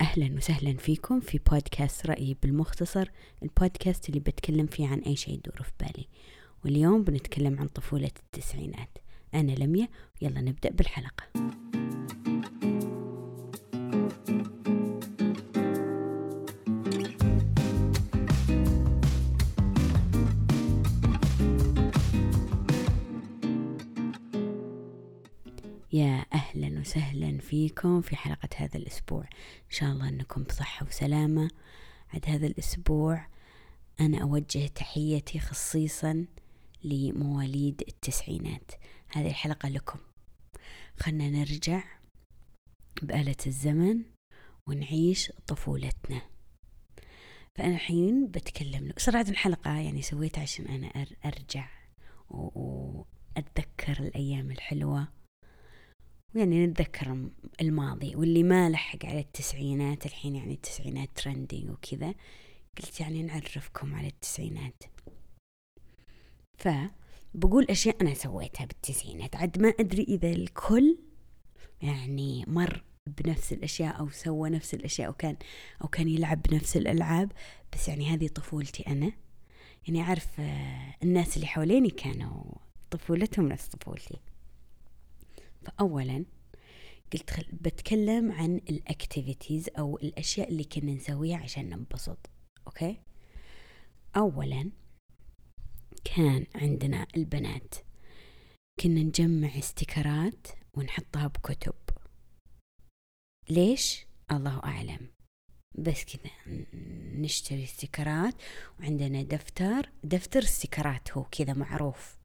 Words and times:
أهلا 0.00 0.36
وسهلا 0.36 0.76
فيكم 0.76 1.20
في 1.20 1.40
بودكاست 1.50 2.06
رأيي 2.06 2.36
بالمختصر 2.42 3.10
البودكاست 3.42 4.08
اللي 4.08 4.20
بتكلم 4.20 4.66
فيه 4.66 4.88
عن 4.88 4.98
أي 4.98 5.16
شيء 5.16 5.34
يدور 5.34 5.62
في 5.62 5.72
بالي. 5.80 6.08
واليوم 6.64 7.04
بنتكلم 7.04 7.58
عن 7.60 7.66
طفولة 7.68 8.10
التسعينات. 8.24 8.98
أنا 9.34 9.52
لميا 9.52 9.88
يلا 10.22 10.40
نبدأ 10.40 10.70
بالحلقة. 10.70 11.24
وسهلا 26.90 27.38
فيكم 27.38 28.00
في 28.00 28.16
حلقة 28.16 28.48
هذا 28.56 28.76
الأسبوع. 28.76 29.22
إن 29.22 29.70
شاء 29.70 29.92
الله 29.92 30.08
أنكم 30.08 30.42
بصحة 30.42 30.86
وسلامة. 30.86 31.50
عد 32.08 32.24
هذا 32.26 32.46
الأسبوع 32.46 33.26
أنا 34.00 34.22
أوجه 34.22 34.66
تحيتي 34.66 35.38
خصيصا 35.38 36.26
لمواليد 36.84 37.82
التسعينات. 37.88 38.70
هذه 39.08 39.26
الحلقة 39.28 39.68
لكم. 39.68 39.98
خلنا 40.96 41.30
نرجع 41.30 41.82
بآلة 43.02 43.36
الزمن 43.46 44.02
ونعيش 44.66 45.32
طفولتنا. 45.46 46.22
فأنا 47.54 47.74
الحين 47.74 48.30
بتكلم 48.30 48.92
صراحة 48.98 49.28
الحلقة 49.28 49.78
يعني 49.78 50.02
سويتها 50.02 50.42
عشان 50.42 50.66
أنا 50.66 51.06
أرجع 51.24 51.68
وأتذكر 52.30 54.00
الأيام 54.00 54.50
الحلوة. 54.50 55.19
ويعني 56.34 56.66
نتذكر 56.66 57.30
الماضي 57.60 58.16
واللي 58.16 58.42
ما 58.42 58.70
لحق 58.70 59.06
على 59.06 59.20
التسعينات 59.20 60.06
الحين 60.06 60.36
يعني 60.36 60.54
التسعينات 60.54 61.08
ترندي 61.14 61.68
وكذا 61.70 62.14
قلت 62.78 63.00
يعني 63.00 63.22
نعرفكم 63.22 63.94
على 63.94 64.06
التسعينات. 64.06 64.82
فبقول 66.58 67.64
أشياء 67.70 67.96
أنا 68.02 68.14
سويتها 68.14 68.64
بالتسعينات 68.64 69.36
عد 69.36 69.58
ما 69.58 69.68
أدري 69.80 70.02
إذا 70.02 70.30
الكل 70.30 70.98
يعني 71.82 72.44
مر 72.46 72.84
بنفس 73.06 73.52
الأشياء 73.52 74.00
أو 74.00 74.10
سوى 74.10 74.50
نفس 74.50 74.74
الأشياء 74.74 75.08
أو 75.08 75.12
كان 75.12 75.36
أو 75.82 75.88
كان 75.88 76.08
يلعب 76.08 76.42
بنفس 76.42 76.76
الألعاب 76.76 77.32
بس 77.72 77.88
يعني 77.88 78.06
هذه 78.06 78.28
طفولتي 78.28 78.82
أنا. 78.86 79.12
يعني 79.88 80.02
أعرف 80.02 80.40
آه، 80.40 80.94
الناس 81.02 81.36
اللي 81.36 81.46
حواليني 81.46 81.90
كانوا 81.90 82.44
طفولتهم 82.90 83.48
نفس 83.48 83.68
طفولتي. 83.68 84.20
فأولا 85.62 86.24
قلت 87.12 87.30
خل... 87.30 87.46
بتكلم 87.52 88.32
عن 88.32 88.56
ال 88.56 88.66
activities 88.66 89.68
أو 89.78 89.96
الأشياء 89.96 90.48
اللي 90.48 90.64
كنا 90.64 90.94
نسويها 90.94 91.36
عشان 91.38 91.68
ننبسط 91.70 92.30
okay؟ 92.66 93.00
اولا 94.16 94.70
كان 96.04 96.46
عندنا 96.54 97.06
البنات 97.16 97.74
كنا 98.80 99.02
نجمع 99.02 99.58
استيكرات 99.58 100.46
ونحطها 100.74 101.26
بكتب. 101.26 101.74
ليش؟ 103.50 104.06
الله 104.32 104.60
أعلم. 104.64 105.10
بس 105.78 106.04
كذا 106.04 106.30
نشتري 107.14 107.64
استيكرات 107.64 108.34
وعندنا 108.80 109.22
دفتر 109.22 109.90
دفتر 110.04 110.42
استيكرات 110.42 111.12
هو 111.12 111.24
كذا 111.24 111.52
معروف. 111.52 112.19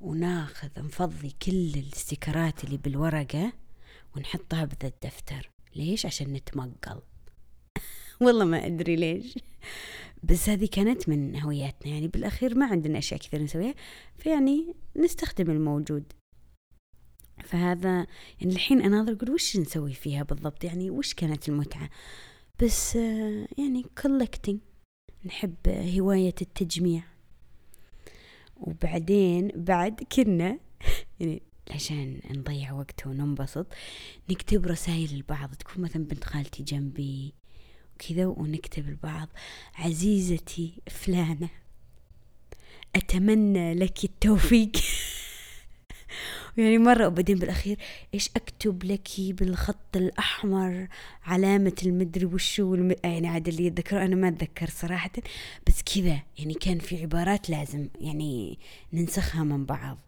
وناخذ 0.00 0.68
نفضي 0.78 1.34
كل 1.42 1.72
الاستيكرات 1.74 2.64
اللي 2.64 2.76
بالورقة 2.76 3.52
ونحطها 4.16 4.64
بذا 4.64 4.88
الدفتر. 4.88 5.50
ليش؟ 5.76 6.06
عشان 6.06 6.32
نتمقل. 6.32 7.00
والله 8.22 8.44
ما 8.44 8.66
أدري 8.66 8.96
ليش. 8.96 9.38
بس 10.22 10.48
هذه 10.48 10.68
كانت 10.72 11.08
من 11.08 11.40
هوياتنا. 11.40 11.92
يعني 11.92 12.08
بالأخير 12.08 12.54
ما 12.54 12.66
عندنا 12.66 12.98
أشياء 12.98 13.20
كثير 13.20 13.42
نسويها 13.42 13.74
فيعني 14.18 14.74
نستخدم 14.96 15.50
الموجود. 15.50 16.12
فهذا 17.44 18.06
يعني 18.40 18.52
الحين 18.52 18.82
أناظر 18.82 19.12
أقول 19.12 19.30
وش 19.30 19.56
نسوي 19.56 19.94
فيها 19.94 20.22
بالضبط؟ 20.22 20.64
يعني 20.64 20.90
وش 20.90 21.14
كانت 21.14 21.48
المتعة؟ 21.48 21.90
بس 22.62 22.96
يعني 23.58 23.84
collecting. 24.00 24.56
نحب 25.24 25.68
هواية 25.68 26.34
التجميع. 26.42 27.02
وبعدين 28.60 29.50
بعد 29.54 30.02
كنا 30.12 30.58
يعني 31.20 31.42
عشان 31.70 32.20
نضيع 32.30 32.72
وقت 32.72 33.06
وننبسط 33.06 33.66
نكتب 34.30 34.66
رسائل 34.66 35.18
لبعض. 35.18 35.54
تكون 35.54 35.82
مثلا 35.82 36.04
بنت 36.04 36.24
خالتي 36.24 36.62
جنبي 36.62 37.34
وكذا 37.94 38.26
ونكتب 38.26 38.88
لبعض 38.88 39.28
عزيزتي 39.74 40.72
فلانة 40.90 41.48
أتمنى 42.96 43.74
لك 43.74 44.04
التوفيق. 44.04 44.72
يعني 46.58 46.78
مرة 46.78 47.06
وبعدين 47.06 47.38
بالأخير 47.38 47.78
إيش 48.14 48.30
أكتب 48.36 48.84
لك 48.84 49.08
بالخط 49.18 49.96
الأحمر؟ 49.96 50.88
علامة 51.22 51.74
المدري 51.82 52.24
وشو 52.26 52.70
والم... 52.70 52.94
يعني 53.04 53.28
عاد 53.28 53.48
اللي 53.48 53.66
يتذكر 53.66 54.04
أنا 54.04 54.16
ما 54.16 54.28
أتذكر 54.28 54.70
صراحة. 54.70 55.10
بس 55.66 55.82
كذا 55.82 56.22
يعني 56.38 56.54
كان 56.54 56.78
في 56.78 57.02
عبارات 57.02 57.50
لازم 57.50 57.88
يعني 58.00 58.58
ننسخها 58.92 59.44
من 59.44 59.64
بعض. 59.66 59.98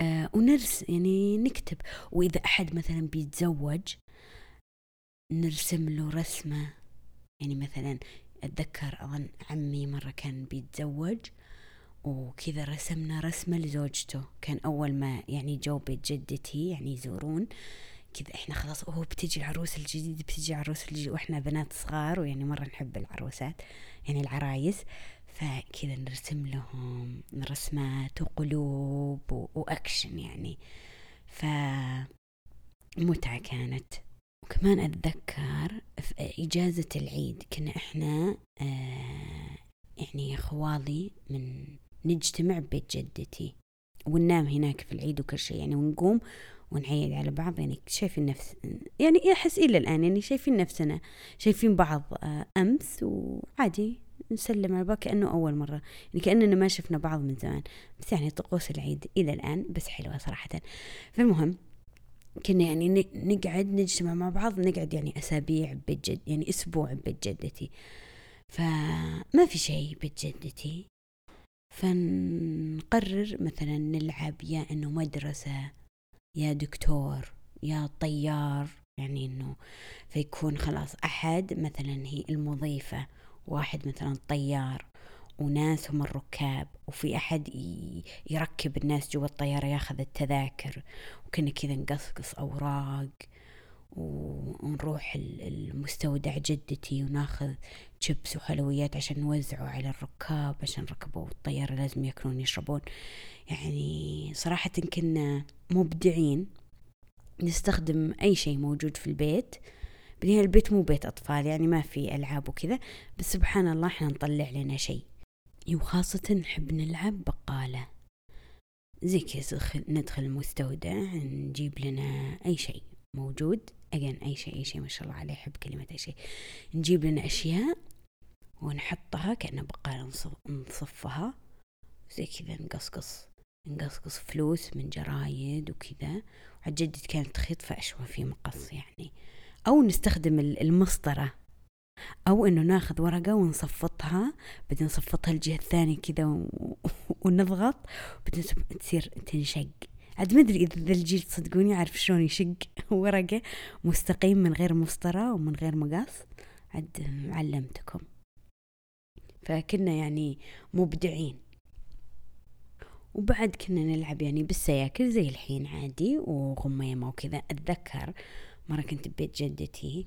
آه 0.00 0.30
ونرس 0.32 0.84
يعني 0.88 1.38
نكتب. 1.38 1.76
وإذا 2.12 2.40
أحد 2.44 2.74
مثلا 2.74 3.00
بيتزوج 3.00 3.94
نرسم 5.32 5.88
له 5.88 6.10
رسمة. 6.10 6.72
يعني 7.40 7.54
مثلا 7.54 7.98
أتذكر 8.44 8.98
أظن 9.00 9.28
عمي 9.50 9.86
مرة 9.86 10.10
كان 10.16 10.44
بيتزوج. 10.44 11.18
وكذا 12.04 12.64
رسمنا 12.64 13.20
رسمة 13.20 13.58
لزوجته. 13.58 14.24
كان 14.40 14.60
أول 14.64 14.94
ما 14.94 15.22
يعني 15.28 15.56
جو 15.56 15.78
بيت 15.78 16.12
جدتي 16.12 16.70
يعني 16.70 16.92
يزورون. 16.92 17.46
كذا 18.14 18.34
إحنا 18.34 18.54
خلاص 18.54 18.88
هو 18.88 19.02
بتجي 19.02 19.40
العروس 19.40 19.76
الجديد 19.76 20.18
بتجي 20.18 20.52
العروس 20.52 20.88
الجديد. 20.88 21.08
وإحنا 21.08 21.38
بنات 21.38 21.72
صغار 21.72 22.20
ويعني 22.20 22.44
مرة 22.44 22.64
نحب 22.64 22.96
العروسات 22.96 23.62
يعني 24.08 24.20
العرايس. 24.20 24.84
فكذا 25.26 25.96
نرسم 25.96 26.46
لهم 26.46 27.22
رسمات 27.50 28.22
وقلوب 28.22 29.48
وأكشن 29.54 30.18
يعني. 30.18 30.58
ف 31.26 31.44
متعة 32.98 33.38
كانت. 33.38 33.94
وكمان 34.44 34.78
أتذكر 34.78 35.80
في 36.00 36.14
إجازة 36.38 36.88
العيد 36.96 37.42
كنا 37.52 37.76
إحنا 37.76 38.36
آه 38.60 39.58
يعني 39.96 40.36
خوالي 40.36 41.10
من 41.30 41.66
نجتمع 42.04 42.58
ببيت 42.58 42.96
جدتي. 42.96 43.54
وننام 44.06 44.46
هناك 44.46 44.80
في 44.80 44.92
العيد 44.92 45.20
وكل 45.20 45.38
شيء. 45.38 45.56
يعني 45.56 45.74
ونقوم 45.74 46.20
ونعيد 46.70 47.12
على 47.12 47.30
بعض. 47.30 47.58
يعني 47.58 47.80
شايفين 47.86 48.26
نفس 48.26 48.56
يعني 48.98 49.32
أحس 49.32 49.58
إلى 49.58 49.78
الآن 49.78 50.04
يعني 50.04 50.20
شايفين 50.20 50.56
نفسنا. 50.56 51.00
شايفين 51.38 51.76
بعض 51.76 52.02
آه، 52.22 52.46
أمس 52.56 52.98
وعادي. 53.02 54.00
نسلم 54.32 54.74
على 54.74 54.84
بعض 54.84 54.96
كأنه 54.98 55.30
أول 55.30 55.54
مرة. 55.54 55.82
يعني 56.14 56.24
كأننا 56.24 56.56
ما 56.56 56.68
شفنا 56.68 56.98
بعض 56.98 57.20
من 57.20 57.36
زمان. 57.36 57.62
بس 58.00 58.12
يعني 58.12 58.30
طقوس 58.30 58.70
العيد 58.70 59.06
إلى 59.16 59.32
الآن 59.32 59.66
بس 59.70 59.88
حلوة 59.88 60.18
صراحة. 60.18 60.48
فالمهم 61.12 61.56
كنا 62.46 62.64
يعني 62.64 62.88
نقعد 63.14 63.66
نجتمع 63.72 64.14
مع 64.14 64.28
بعض. 64.28 64.60
نقعد 64.60 64.94
يعني 64.94 65.14
أسابيع 65.18 65.76
بيت 65.86 66.10
جد 66.10 66.20
يعني 66.26 66.48
أسبوع 66.48 66.92
بيت 66.92 67.28
جدتي. 67.28 67.70
فما 68.48 69.46
في 69.48 69.58
شيء 69.58 69.96
بيت 70.00 70.26
جدتي. 70.26 70.86
فنقرر 71.72 73.36
مثلا 73.40 73.78
نلعب 73.78 74.34
يا 74.42 74.66
إنه 74.70 74.90
مدرسة 74.90 75.70
يا 76.36 76.52
دكتور 76.52 77.32
يا 77.62 77.88
طيار 78.00 78.68
يعني 78.98 79.26
إنه 79.26 79.56
فيكون 80.08 80.58
خلاص 80.58 80.94
أحد 81.04 81.58
مثلا 81.58 82.06
هي 82.06 82.24
المضيفة 82.30 83.06
واحد 83.46 83.88
مثلا 83.88 84.16
طيار 84.28 84.86
وناس 85.38 85.90
هم 85.90 86.02
الركاب 86.02 86.68
وفي 86.86 87.16
أحد 87.16 87.48
يركب 88.30 88.76
الناس 88.76 89.10
جوا 89.10 89.26
الطيارة 89.26 89.66
ياخذ 89.66 90.00
التذاكر 90.00 90.82
وكنا 91.26 91.50
كذا 91.50 91.74
نقصقص 91.74 92.34
أوراق. 92.34 93.08
ونروح 93.96 95.14
المستودع 95.16 96.38
جدتي 96.38 97.04
وناخذ 97.04 97.54
شيبس 98.00 98.36
وحلويات 98.36 98.96
عشان 98.96 99.20
نوزعه 99.20 99.68
على 99.68 99.90
الركاب 99.90 100.56
عشان 100.62 100.84
ركبوا 100.84 101.28
الطيارة 101.28 101.74
لازم 101.74 102.04
ياكلون 102.04 102.40
يشربون. 102.40 102.80
يعني 103.50 104.32
صراحة 104.34 104.70
كنا 104.70 105.44
مبدعين 105.70 106.46
نستخدم 107.42 108.14
أي 108.22 108.34
شيء 108.34 108.58
موجود 108.58 108.96
في 108.96 109.06
البيت. 109.06 109.54
بالنهاية 110.20 110.40
البيت 110.40 110.72
مو 110.72 110.82
بيت 110.82 111.06
أطفال 111.06 111.46
يعني 111.46 111.66
ما 111.66 111.80
في 111.80 112.14
ألعاب 112.14 112.48
وكذا 112.48 112.78
بس 113.18 113.32
سبحان 113.32 113.68
الله 113.68 113.86
إحنا 113.86 114.08
نطلع 114.08 114.50
لنا 114.50 114.76
شيء. 114.76 115.02
وخاصة 115.74 116.34
نحب 116.34 116.72
نلعب 116.72 117.24
بقالة. 117.24 117.88
زي 119.02 119.20
كذا 119.20 119.60
ندخل 119.88 120.22
المستودع 120.22 120.92
نجيب 121.14 121.78
لنا 121.78 122.38
أي 122.46 122.56
شيء. 122.56 122.82
موجود. 123.16 123.70
أجن 123.92 124.16
أي 124.22 124.36
شيء 124.36 124.56
أي 124.56 124.64
شيء 124.64 124.80
ما 124.80 124.88
شاء 124.88 125.08
الله 125.08 125.14
عليه 125.14 125.32
يحب 125.32 125.56
كلمة 125.56 125.86
أي 125.90 125.98
شيء. 125.98 126.14
نجيب 126.74 127.04
لنا 127.04 127.26
أشياء 127.26 127.78
ونحطها 128.62 129.34
كأنه 129.34 129.62
بقالة 129.62 130.10
نصفها. 130.48 131.34
زي 132.16 132.26
كذا 132.26 132.62
نقصقص 132.62 133.28
نقصقص 133.68 134.18
فلوس 134.18 134.76
من 134.76 134.88
جرايد 134.90 135.70
وكذا. 135.70 136.22
وعجدت 136.62 137.06
كانت 137.06 137.28
تخيط 137.28 137.62
فأشوى 137.62 138.06
في 138.06 138.24
مقص 138.24 138.72
يعني. 138.72 139.12
أو 139.66 139.82
نستخدم 139.82 140.40
المسطرة. 140.40 141.34
أو 142.28 142.46
إنه 142.46 142.62
ناخذ 142.62 143.02
ورقة 143.02 143.34
ونصفطها 143.34 144.34
بعدين 144.70 144.86
نصفطها 144.86 145.32
الجهة 145.32 145.56
الثانية 145.56 145.96
كذا. 145.96 146.46
ونضغط. 147.24 147.76
بعدين 148.26 148.44
تصير 148.80 149.02
تنشق. 149.26 149.68
عاد 150.18 150.34
ما 150.34 150.40
أدري 150.40 150.56
إذا 150.56 150.92
الجيل 150.92 151.22
تصدقوني 151.22 151.70
يعرف 151.70 152.00
شلون 152.00 152.22
يشق 152.22 152.54
ورقة 152.90 153.42
مستقيم 153.84 154.38
من 154.38 154.52
غير 154.52 154.74
مسطرة 154.74 155.34
ومن 155.34 155.54
غير 155.54 155.76
مقص 155.76 156.12
عاد 156.74 157.06
علمتكم. 157.30 158.00
فكنا 159.42 159.92
يعني 159.92 160.38
مبدعين. 160.74 161.38
وبعد 163.14 163.48
كنا 163.48 163.80
نلعب 163.80 164.22
يعني 164.22 164.42
بالسياكل 164.42 165.10
زي 165.10 165.28
الحين 165.28 165.66
عادي 165.66 166.18
وغميمة 166.18 167.08
وكذا. 167.08 167.42
أتذكر 167.50 168.12
مرة 168.68 168.82
كنت 168.82 169.08
ببيت 169.08 169.42
جدتي 169.42 170.06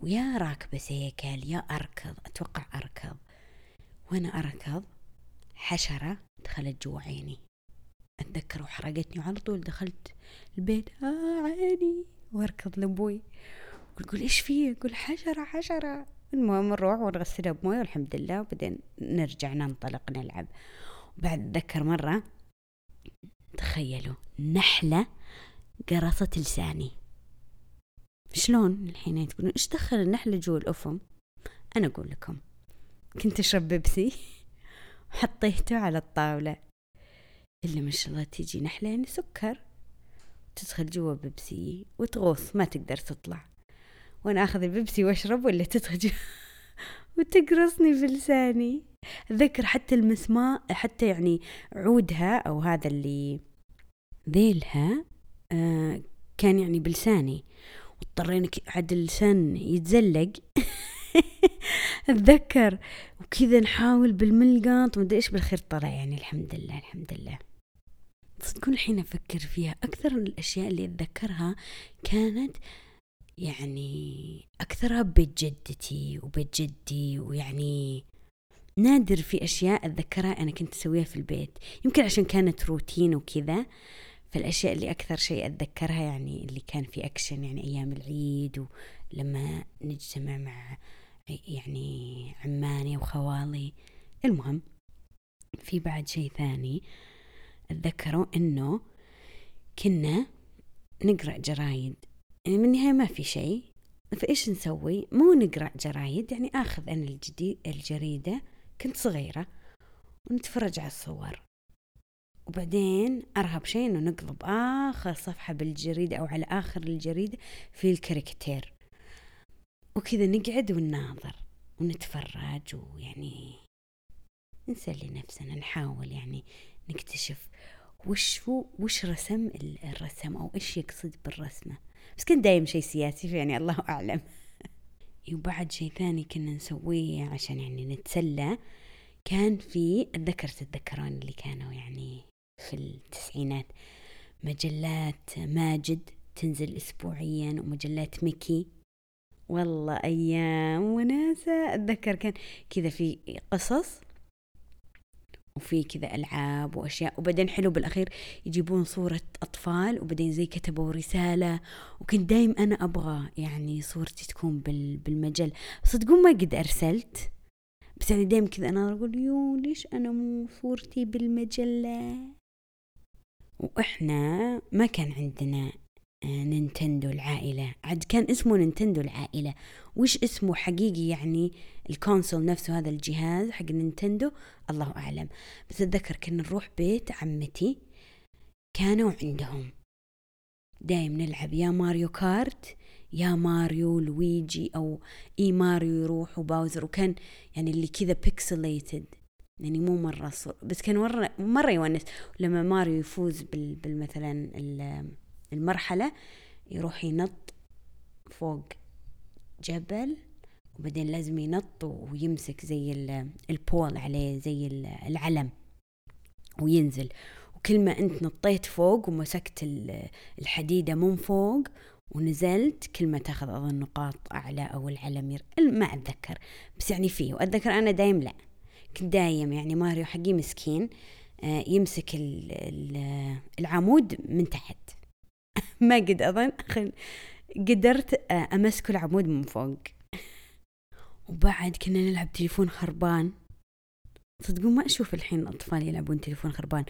ويا 0.00 0.38
راكبة 0.38 0.78
سيكل 0.78 1.44
يا 1.46 1.58
أركض. 1.58 2.14
أتوقع 2.26 2.66
أركض. 2.74 3.16
وأنا 4.12 4.28
أركض 4.28 4.84
حشرة 5.54 6.18
دخلت 6.44 6.86
جوا 6.86 7.00
عيني. 7.00 7.43
أتذكر 8.20 8.62
وحرقتني 8.62 9.22
وعلى 9.22 9.40
طول 9.40 9.60
دخلت 9.60 10.14
البيت 10.58 10.88
آه 11.02 11.42
عيني 11.42 12.04
وأركض 12.32 12.78
لأبوي. 12.78 13.22
يقول 14.00 14.20
إيش 14.20 14.40
فيه؟ 14.40 14.76
أقول 14.80 14.94
حشرة 14.94 15.44
حشرة. 15.44 16.06
المهم 16.34 16.68
نروح 16.68 17.00
ونغسلها 17.00 17.52
بموية 17.52 17.78
والحمد 17.78 18.16
لله 18.16 18.40
وبعدين 18.40 18.78
نرجع 19.00 19.52
ننطلق 19.52 20.10
نلعب. 20.10 20.46
وبعد 21.18 21.40
أتذكر 21.40 21.84
مرة 21.84 22.22
تخيلوا 23.56 24.14
نحلة 24.38 25.06
قرصت 25.88 26.38
لساني. 26.38 26.90
شلون 28.32 28.88
الحين 28.88 29.28
تقولون؟ 29.28 29.52
إيش 29.52 29.68
دخل 29.68 29.96
النحلة 29.96 30.36
جوا 30.36 30.58
الأفم 30.58 30.98
أنا 31.76 31.86
أقول 31.86 32.10
لكم 32.10 32.38
كنت 33.22 33.40
أشرب 33.40 33.68
بيبسي 33.68 34.12
وحطيته 35.10 35.76
على 35.76 35.98
الطاولة. 35.98 36.56
إلا 37.64 37.80
ما 37.80 37.90
شاء 37.90 38.12
الله 38.12 38.24
تيجي 38.24 38.68
يعني 38.82 39.06
سكر 39.06 39.58
تدخل 40.56 40.86
جوا 40.86 41.14
بيبسي 41.14 41.86
وتغوص 41.98 42.56
ما 42.56 42.64
تقدر 42.64 42.96
تطلع. 42.96 43.46
وأنا 44.24 44.44
أخذ 44.44 44.62
البيبسي 44.62 45.04
وأشرب 45.04 45.44
ولا 45.44 45.64
تدخل 45.64 45.98
جوا؟ 45.98 46.10
وتقرصني 47.18 47.94
في 47.94 48.06
لساني. 48.06 48.82
أتذكر 49.30 49.66
حتى 49.66 49.94
المسمار 49.94 50.60
حتى 50.70 51.06
يعني 51.06 51.40
عودها 51.72 52.36
أو 52.38 52.60
هذا 52.60 52.86
اللي 52.86 53.40
ذيلها 54.30 55.04
آه 55.52 56.02
كان 56.38 56.58
يعني 56.58 56.80
بلساني. 56.80 57.44
واضطرينا 58.00 58.48
عاد 58.66 58.92
اللسان 58.92 59.56
يتزلق. 59.56 60.32
أتذكر. 62.10 62.78
وكذا 63.20 63.60
نحاول 63.60 64.12
بالملقط 64.12 64.96
ومدري 64.96 65.16
إيش 65.16 65.30
بالخير 65.30 65.58
طلع 65.58 65.88
يعني 65.88 66.16
الحمد 66.16 66.54
لله 66.54 66.78
الحمد 66.78 67.12
لله. 67.12 67.38
تصدقون 68.44 68.74
الحين 68.74 68.98
أفكر 68.98 69.38
فيها 69.38 69.74
أكثر 69.82 70.08
الأشياء 70.08 70.68
اللي 70.68 70.84
أتذكرها 70.84 71.56
كانت 72.04 72.56
يعني 73.38 74.48
أكثرها 74.60 75.02
ببيت 75.02 75.44
جدتي 75.44 76.20
وبيت 76.22 76.62
جدي 76.62 77.18
ويعني 77.18 78.04
نادر 78.76 79.16
في 79.16 79.44
أشياء 79.44 79.86
أتذكرها 79.86 80.42
أنا 80.42 80.50
كنت 80.50 80.74
أسويها 80.74 81.04
في 81.04 81.16
البيت. 81.16 81.58
يمكن 81.84 82.04
عشان 82.04 82.24
كانت 82.24 82.64
روتين 82.64 83.14
وكذا 83.14 83.66
فالأشياء 84.32 84.72
اللي 84.72 84.90
أكثر 84.90 85.16
شيء 85.16 85.46
أتذكرها 85.46 86.02
يعني 86.02 86.44
اللي 86.44 86.60
كان 86.66 86.84
في 86.84 87.06
أكشن 87.06 87.44
يعني 87.44 87.64
أيام 87.64 87.92
العيد 87.92 88.66
ولما 89.12 89.64
نجتمع 89.82 90.38
مع 90.38 90.78
يعني 91.48 92.34
عماني 92.44 92.96
وخوالي. 92.96 93.72
المهم 94.24 94.62
في 95.58 95.78
بعد 95.78 96.08
شيء 96.08 96.32
ثاني. 96.38 96.82
أتذكره 97.78 98.30
إنه 98.36 98.80
كنا 99.78 100.26
نقرأ 101.04 101.38
جرايد. 101.38 101.96
يعني 102.46 102.58
من 102.58 102.64
النهاية 102.64 102.92
ما 102.92 103.06
في 103.06 103.22
شيء. 103.22 103.62
فإيش 104.16 104.48
نسوي؟ 104.48 105.06
مو 105.12 105.32
نقرأ 105.32 105.70
جرايد 105.80 106.32
يعني 106.32 106.50
آخذ 106.54 106.88
أنا 106.88 107.04
الجديد 107.04 107.58
الجريدة 107.66 108.42
كنت 108.80 108.96
صغيرة 108.96 109.46
ونتفرج 110.30 110.80
على 110.80 110.86
الصور. 110.86 111.42
وبعدين 112.46 113.22
أرهب 113.36 113.64
شيء 113.64 113.86
إنه 113.86 114.10
نقلب 114.10 114.42
آخر 114.42 115.14
صفحة 115.14 115.54
بالجريدة 115.54 116.16
أو 116.16 116.24
على 116.24 116.44
آخر 116.44 116.82
الجريدة 116.82 117.38
في 117.72 117.90
الكاريكاتير 117.90 118.72
وكذا 119.96 120.26
نقعد 120.26 120.72
ونناظر 120.72 121.36
ونتفرج 121.80 122.74
ويعني 122.74 123.54
نسلي 124.68 125.10
نفسنا 125.10 125.54
نحاول 125.54 126.12
يعني 126.12 126.44
نكتشف 126.90 127.48
وش 128.06 128.40
هو 128.48 128.64
وش 128.78 129.04
رسم 129.04 129.50
الرسم 129.84 130.36
أو 130.36 130.50
إيش 130.54 130.76
يقصد 130.76 131.16
بالرسمة. 131.24 131.76
بس 132.18 132.24
كان 132.24 132.42
دايم 132.42 132.66
شيء 132.66 132.80
سياسي 132.80 133.36
يعني 133.36 133.56
الله 133.60 133.76
أعلم. 133.88 134.20
وبعد 135.32 135.72
شيء 135.72 135.92
ثاني 135.92 136.24
كنا 136.24 136.50
نسويه 136.50 137.24
عشان 137.24 137.60
يعني 137.60 137.86
نتسلى. 137.86 138.58
كان 139.24 139.56
في 139.56 140.06
أتذكر 140.14 140.48
تتذكرون 140.48 141.06
اللي 141.08 141.32
كانوا 141.32 141.72
يعني 141.72 142.20
في 142.58 142.76
التسعينات. 142.76 143.66
مجلات 144.42 145.38
ماجد 145.38 146.10
تنزل 146.36 146.76
أسبوعيا 146.76 147.50
ومجلات 147.50 148.24
ميكي. 148.24 148.66
والله 149.48 149.96
أيام 149.96 150.82
وناسة. 150.82 151.74
أتذكر 151.74 152.14
كان 152.14 152.32
كذا 152.70 152.88
في 152.88 153.18
قصص 153.50 154.00
وفي 155.56 155.82
كذا 155.82 156.14
ألعاب 156.14 156.76
وأشياء. 156.76 157.14
وبعدين 157.18 157.48
حلو 157.48 157.70
بالأخير 157.70 158.08
يجيبون 158.46 158.84
صورة 158.84 159.20
أطفال 159.42 160.00
وبعدين 160.02 160.32
زي 160.32 160.46
كتبوا 160.46 160.92
رسالة. 160.92 161.60
وكنت 162.00 162.20
دايم 162.20 162.54
أنا 162.58 162.84
أبغى 162.84 163.30
يعني 163.36 163.82
صورتي 163.82 164.26
تكون 164.26 164.58
بالمجلة. 165.06 165.52
صدقون 165.84 166.22
ما 166.22 166.30
قد 166.30 166.54
أرسلت. 166.54 167.30
بس 168.00 168.10
يعني 168.10 168.24
دايم 168.24 168.46
كذا 168.46 168.68
أنا 168.68 168.92
أقول 168.92 169.18
يو 169.18 169.56
ليش 169.56 169.86
أنا 169.92 170.12
مو 170.12 170.48
صورتي 170.62 171.04
بالمجلة؟ 171.04 172.18
وإحنا 173.58 174.62
ما 174.72 174.86
كان 174.86 175.12
عندنا 175.12 175.72
نينتندو 176.24 177.10
العائلة. 177.10 177.74
عاد 177.84 178.04
كان 178.04 178.26
اسمه 178.30 178.56
نينتندو 178.56 179.00
العائلة. 179.00 179.54
وش 179.96 180.18
اسمه 180.24 180.54
حقيقي 180.54 181.08
يعني 181.08 181.52
ال 181.90 181.97
console 181.97 182.44
نفسه 182.44 182.78
هذا 182.78 182.90
الجهاز 182.90 183.50
حق 183.50 183.70
نينتندو؟ 183.70 184.30
الله 184.70 184.92
أعلم. 184.96 185.28
بس 185.70 185.82
أتذكر 185.82 186.16
كنا 186.16 186.42
نروح 186.42 186.70
بيت 186.78 187.12
عمتي. 187.12 187.78
كانوا 188.76 189.12
عندهم. 189.22 189.70
دايم 190.80 191.20
نلعب. 191.20 191.52
يا 191.52 191.70
ماريو 191.70 192.08
كارت 192.08 192.76
يا 193.12 193.34
ماريو 193.34 194.00
لويجي 194.00 194.70
أو 194.76 195.00
إي 195.38 195.52
ماريو 195.52 196.02
يروح 196.02 196.38
وباوزر. 196.38 196.84
وكان 196.84 197.14
يعني 197.56 197.70
اللي 197.70 197.86
كذا 197.86 198.12
pixelated 198.12 199.04
يعني 199.60 199.78
مو 199.78 199.96
مرة 199.96 200.30
صور 200.30 200.54
بس 200.62 200.82
كان 200.82 200.98
مرة 200.98 201.30
مرة 201.38 201.70
يونس. 201.70 202.02
لما 202.40 202.62
ماريو 202.62 202.94
يفوز 202.94 203.42
بال 203.42 203.74
المرحلة 205.54 206.12
يروح 206.70 207.04
ينط 207.04 207.54
فوق 208.30 208.64
جبل 209.64 210.16
وبعدين 210.78 211.06
لازم 211.06 211.38
ينط 211.38 211.84
ويمسك 211.84 212.66
زي 212.66 212.92
البول 213.50 213.96
عليه 213.96 214.38
زي 214.38 214.66
العلم 215.06 215.50
وينزل. 216.60 217.08
وكل 217.56 217.80
ما 217.80 217.98
انت 217.98 218.22
نطيت 218.22 218.66
فوق 218.66 219.08
ومسكت 219.08 219.62
الحديدة 220.38 220.94
من 220.94 221.16
فوق 221.16 221.64
ونزلت 222.10 222.86
كل 222.86 223.06
ما 223.06 223.18
تاخذ 223.18 223.48
أظن 223.48 223.74
نقاط 223.74 224.16
أعلى 224.32 224.62
أو 224.62 224.88
العلم. 224.88 225.38
ما 225.58 225.86
أتذكر. 225.86 226.38
بس 226.78 226.90
يعني 226.90 227.08
فيه 227.08 227.34
وأتذكر 227.34 227.70
أنا 227.70 227.90
دايم 227.90 228.20
لا. 228.22 228.32
كنت 228.96 229.12
دايم 229.12 229.52
يعني 229.52 229.74
ماريو 229.74 230.04
حقي 230.04 230.32
مسكين 230.32 230.88
آه، 231.44 231.64
يمسك 231.66 232.10
العمود 233.60 234.16
من 234.28 234.48
تحت. 234.50 234.90
ما 235.88 235.96
قد 235.96 236.22
أظن. 236.22 236.52
قدرت 237.68 238.30
آه، 238.30 238.48
امسك 238.52 238.90
العمود 238.90 239.26
من 239.26 239.42
فوق. 239.42 239.78
وبعد 241.28 241.76
كنا 241.76 241.98
نلعب 241.98 242.32
تليفون 242.32 242.70
خربان. 242.70 243.32
صدقون 244.42 244.74
ما 244.74 244.86
أشوف 244.86 245.14
الحين 245.14 245.46
اطفال 245.46 245.88
يلعبون 245.88 246.20
تليفون 246.20 246.52
خربان. 246.52 246.84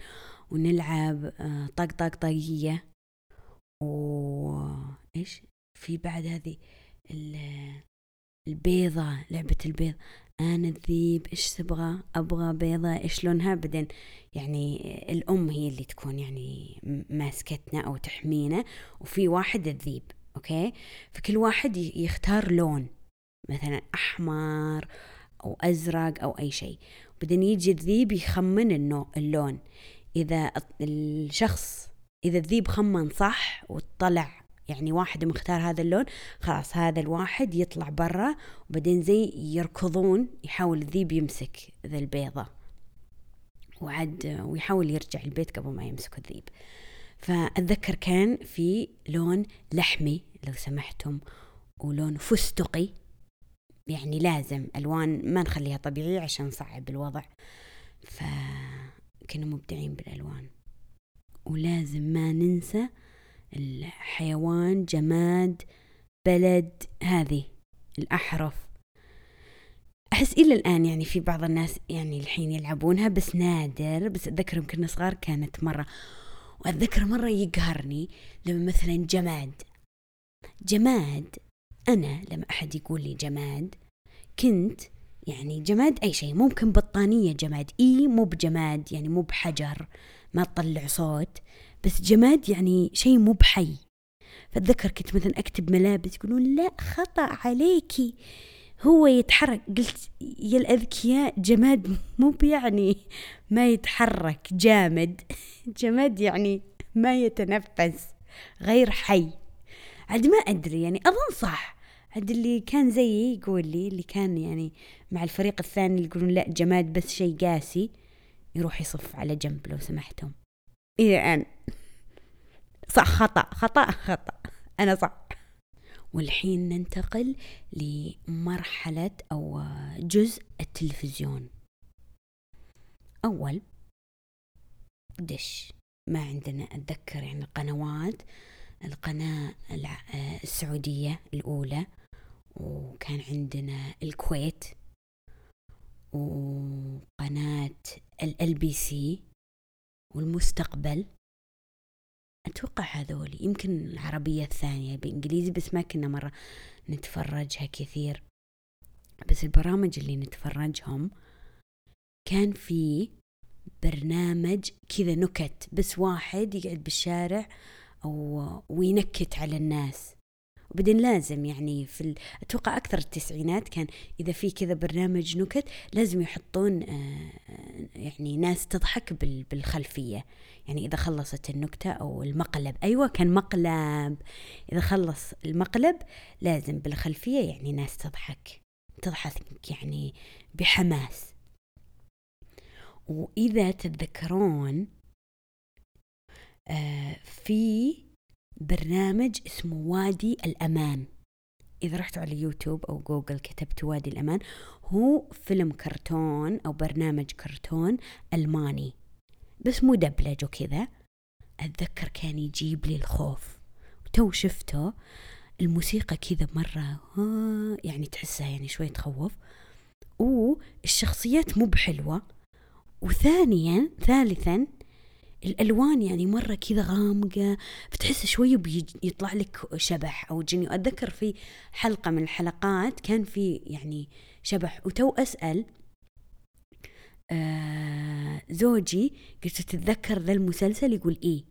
ونلعب 0.51 1.25
آه، 1.25 1.67
طق 1.75 1.91
طق 1.91 2.15
طاقية. 2.15 2.85
و 3.83 4.61
إيش؟ 5.15 5.41
في 5.79 5.97
بعد 5.97 6.25
هذه 6.25 6.57
البيضة 8.47 9.25
لعبة 9.31 9.55
البيض 9.65 9.95
أنا 10.41 10.67
الذيب 10.67 11.27
إيش 11.31 11.53
تبغى؟ 11.53 11.99
أبغى 12.15 12.53
بيضة 12.53 12.97
إيش 12.97 13.23
لونها؟ 13.23 13.55
بعدين 13.55 13.87
يعني 14.33 15.05
الأم 15.11 15.49
هي 15.49 15.67
اللي 15.67 15.83
تكون 15.83 16.19
يعني 16.19 16.79
ماسكتنا 17.09 17.81
أو 17.81 17.97
تحمينا 17.97 18.63
وفي 18.99 19.27
واحد 19.27 19.67
الذيب 19.67 20.03
أوكي؟ 20.35 20.73
فكل 21.13 21.37
واحد 21.37 21.77
يختار 21.77 22.51
لون 22.51 22.87
مثلا 23.49 23.81
أحمر 23.95 24.87
أو 25.43 25.57
أزرق 25.61 26.23
أو 26.23 26.31
أي 26.31 26.51
شيء. 26.51 26.77
بعدين 27.21 27.43
يجي 27.43 27.71
الذيب 27.71 28.11
يخمن 28.11 28.71
النوع 28.71 29.07
اللون. 29.17 29.59
إذا 30.15 30.51
الشخص 30.81 31.89
إذا 32.25 32.37
الذيب 32.37 32.67
خمن 32.67 33.09
صح 33.09 33.65
وطلع 33.69 34.44
يعني 34.67 34.91
واحد 34.91 35.25
مختار 35.25 35.61
هذا 35.61 35.81
اللون 35.81 36.05
خلاص 36.41 36.77
هذا 36.77 36.99
الواحد 36.99 37.55
يطلع 37.55 37.89
برا 37.89 38.35
وبعدين 38.69 39.01
زي 39.01 39.31
يركضون 39.35 40.27
يحاول 40.43 40.81
الذيب 40.81 41.11
يمسك 41.11 41.57
ذا 41.85 41.97
البيضة. 41.97 42.47
وعد 43.81 44.41
ويحاول 44.45 44.89
يرجع 44.89 45.23
البيت 45.23 45.59
قبل 45.59 45.69
ما 45.69 45.83
يمسك 45.83 46.17
الذيب. 46.17 46.43
فأتذكر 47.17 47.95
كان 47.95 48.37
في 48.37 48.89
لون 49.07 49.43
لحمي 49.73 50.23
لو 50.47 50.53
سمحتم 50.53 51.19
ولون 51.79 52.17
فستقي. 52.17 52.89
يعني 53.87 54.19
لازم 54.19 54.67
ألوان 54.75 55.33
ما 55.33 55.41
نخليها 55.41 55.77
طبيعية 55.77 56.19
عشان 56.19 56.47
نصعب 56.47 56.89
الوضع. 56.89 57.23
فكنا 58.03 59.45
مبدعين 59.45 59.93
بالألوان. 59.93 60.49
ولازم 61.45 62.01
ما 62.01 62.31
ننسى 62.31 62.89
الحيوان 63.55 64.85
جماد 64.85 65.61
بلد 66.27 66.83
هذه 67.03 67.43
الأحرف. 67.99 68.53
أحس 70.13 70.33
إلى 70.33 70.53
الآن 70.53 70.85
يعني 70.85 71.05
في 71.05 71.19
بعض 71.19 71.43
الناس 71.43 71.79
يعني 71.89 72.19
الحين 72.19 72.51
يلعبونها 72.51 73.07
بس 73.07 73.35
نادر 73.35 74.09
بس 74.09 74.27
أتذكر 74.27 74.59
كنا 74.59 74.87
صغار 74.87 75.13
كانت 75.13 75.63
مرة 75.63 75.85
وأتذكر 76.59 77.05
مرة 77.05 77.29
يقهرني 77.29 78.09
لما 78.45 78.65
مثلا 78.65 78.95
جماد. 78.95 79.61
جماد 80.61 81.35
أنا 81.89 82.21
لما 82.31 82.45
أحد 82.49 82.75
يقول 82.75 83.01
لي 83.01 83.13
جماد 83.13 83.75
كنت 84.39 84.81
يعني 85.27 85.59
جماد 85.59 85.99
أي 86.03 86.13
شيء 86.13 86.33
ممكن 86.33 86.71
بطانية 86.71 87.33
جماد 87.33 87.71
إي 87.79 88.07
مو 88.07 88.23
بجماد 88.23 88.91
يعني 88.91 89.09
مو 89.09 89.21
بحجر 89.21 89.87
ما 90.33 90.43
تطلع 90.43 90.87
صوت. 90.87 91.37
بس 91.85 92.01
جماد 92.01 92.49
يعني 92.49 92.91
شيء 92.93 93.17
مو 93.17 93.31
بحي. 93.31 93.75
فأتذكر 94.51 94.91
كنت 94.91 95.15
مثلا 95.15 95.39
أكتب 95.39 95.71
ملابس 95.71 96.15
يقولون 96.15 96.55
لا 96.55 96.71
خطأ 96.81 97.47
عليكي 97.47 98.13
هو 98.81 99.07
يتحرك. 99.07 99.61
قلت 99.77 100.09
يا 100.39 100.57
الأذكياء 100.57 101.33
جماد 101.37 101.97
مو 102.19 102.29
بيعني 102.29 102.97
ما 103.49 103.69
يتحرك 103.69 104.47
جامد. 104.51 105.21
جماد 105.79 106.19
يعني 106.19 106.61
ما 106.95 107.17
يتنفس 107.19 108.07
غير 108.61 108.91
حي. 108.91 109.29
عاد 110.09 110.27
ما 110.27 110.37
أدري 110.37 110.81
يعني 110.81 111.01
أظن 111.05 111.35
صح. 111.37 111.75
عاد 112.15 112.31
اللي 112.31 112.59
كان 112.59 112.91
زيي 112.91 113.35
يقول 113.35 113.67
لي 113.67 113.87
اللي 113.87 114.03
كان 114.03 114.37
يعني 114.37 114.73
مع 115.11 115.23
الفريق 115.23 115.55
الثاني 115.59 115.95
اللي 115.95 116.07
يقولون 116.07 116.29
لا 116.29 116.49
جماد 116.49 116.93
بس 116.93 117.09
شيء 117.09 117.35
قاسي 117.35 117.89
يروح 118.55 118.81
يصف 118.81 119.15
على 119.15 119.35
جنب 119.35 119.67
لو 119.67 119.77
سمحتم. 119.77 120.31
أنا 120.99 121.45
صح 122.89 123.05
خطأ 123.05 123.41
خطأ 123.53 123.91
خطأ. 123.91 124.51
أنا 124.79 124.95
صح. 124.95 125.25
والحين 126.13 126.69
ننتقل 126.69 127.35
لمرحلة 127.73 129.11
أو 129.31 129.63
جزء 129.99 130.43
التلفزيون. 130.61 131.49
أول 133.25 133.61
دش. 135.19 135.73
ما 136.09 136.23
عندنا 136.23 136.63
أتذكر 136.63 137.23
يعني 137.23 137.43
القنوات 137.43 138.21
القناة 138.83 139.55
السعودية 140.43 141.19
الأولى 141.33 141.87
وكان 142.55 143.21
عندنا 143.29 143.95
الكويت 144.03 144.65
وقناة 146.13 147.75
LBC. 148.23 149.21
والمستقبل؟ 150.15 151.05
أتوقع 152.47 152.83
هذول 152.83 153.37
يمكن 153.41 153.77
العربية 153.77 154.43
الثانية 154.43 154.97
بإنجليزي 154.97 155.51
بس 155.51 155.73
ما 155.73 155.81
كنا 155.81 156.07
مرة 156.07 156.31
نتفرجها 156.89 157.65
كثير. 157.65 158.23
بس 159.29 159.43
البرامج 159.43 159.99
اللي 159.99 160.15
نتفرجهم 160.15 161.11
كان 162.27 162.51
في 162.53 163.09
برنامج 163.83 164.69
كذا 164.97 165.15
نكت 165.15 165.69
بس 165.73 165.99
واحد 165.99 166.55
يقعد 166.55 166.83
بالشارع 166.83 167.49
أو 168.05 168.63
وينكت 168.69 169.37
على 169.37 169.57
الناس. 169.57 170.14
وبعدين 170.75 170.97
لازم 170.97 171.45
يعني 171.45 171.85
في. 171.85 172.15
أتوقع 172.43 172.77
أكثر 172.77 172.97
التسعينات 172.97 173.69
كان 173.69 173.87
إذا 174.19 174.31
في 174.31 174.51
كذا 174.51 174.73
برنامج 174.73 175.37
نكت 175.37 175.69
لازم 175.93 176.21
يحطون 176.21 176.83
آه، 176.83 177.31
يعني 177.95 178.37
ناس 178.37 178.67
تضحك 178.67 179.13
بال... 179.13 179.43
بالخلفية. 179.43 180.25
يعني 180.67 180.85
إذا 180.85 180.95
خلصت 180.95 181.49
النكتة 181.49 181.91
أو 181.91 182.23
المقلب. 182.23 182.75
أيوه 182.83 183.07
كان 183.07 183.33
مقلب. 183.33 184.17
إذا 184.71 184.79
خلص 184.79 185.33
المقلب 185.45 185.95
لازم 186.41 186.79
بالخلفية 186.79 187.49
يعني 187.49 187.71
ناس 187.71 187.97
تضحك. 187.97 188.61
تضحك 189.01 189.71
يعني 189.71 190.13
بحماس. 190.53 191.33
وإذا 193.07 193.71
تتذكرون 193.71 194.87
آه 196.67 197.15
في 197.23 198.04
برنامج 198.57 199.39
اسمه 199.47 199.75
وادي 199.75 200.37
الأمان. 200.45 201.05
إذا 201.83 201.97
رحتوا 201.97 202.21
على 202.21 202.41
يوتيوب 202.41 202.85
أو 202.85 202.99
جوجل 202.99 203.39
كتبتوا 203.39 203.89
وادي 203.89 204.09
الأمان 204.09 204.39
هو 204.85 205.25
فيلم 205.31 205.71
كرتون 205.71 206.59
أو 206.65 206.71
برنامج 206.71 207.31
كرتون 207.31 207.97
ألماني. 208.33 208.93
بس 209.65 209.83
مدبلج 209.83 210.45
وكذا. 210.45 210.87
أتذكر 211.59 212.07
كان 212.07 212.39
يجيب 212.39 212.85
لي 212.85 212.95
الخوف. 212.95 213.59
تو 214.13 214.31
شفته 214.31 214.93
الموسيقى 215.61 216.17
كذا 216.17 216.47
مرة 216.53 216.99
يعني 217.83 218.05
تحسها 218.05 218.47
يعني 218.47 218.67
شوي 218.67 218.89
تخوف. 218.89 219.31
والشخصيات 220.19 221.57
مو 221.57 221.65
بحلوة. 221.65 222.21
وثانيا 223.01 223.89
ثالثا 224.01 224.67
الألوان 225.45 226.01
يعني 226.01 226.25
مرة 226.25 226.55
كذا 226.55 226.81
غامقة 226.81 227.57
فتحس 227.91 228.25
شوي 228.25 228.57
بيطلع 228.57 229.33
لك 229.33 229.57
شبح. 229.75 230.31
أو 230.31 230.41
جني 230.41 230.75
أتذكر 230.75 231.09
في 231.09 231.33
حلقة 231.71 232.11
من 232.11 232.23
الحلقات 232.23 232.99
كان 232.99 233.23
في 233.23 233.55
يعني 233.55 234.09
شبح. 234.43 234.81
وتو 234.85 235.09
أسأل 235.09 235.65
آه 237.31 238.41
زوجي 238.49 239.13
قلت 239.43 239.61
تتذكر 239.61 240.19
ذا 240.19 240.33
المسلسل؟ 240.33 240.93
يقول 240.93 241.17
إيه. 241.23 241.43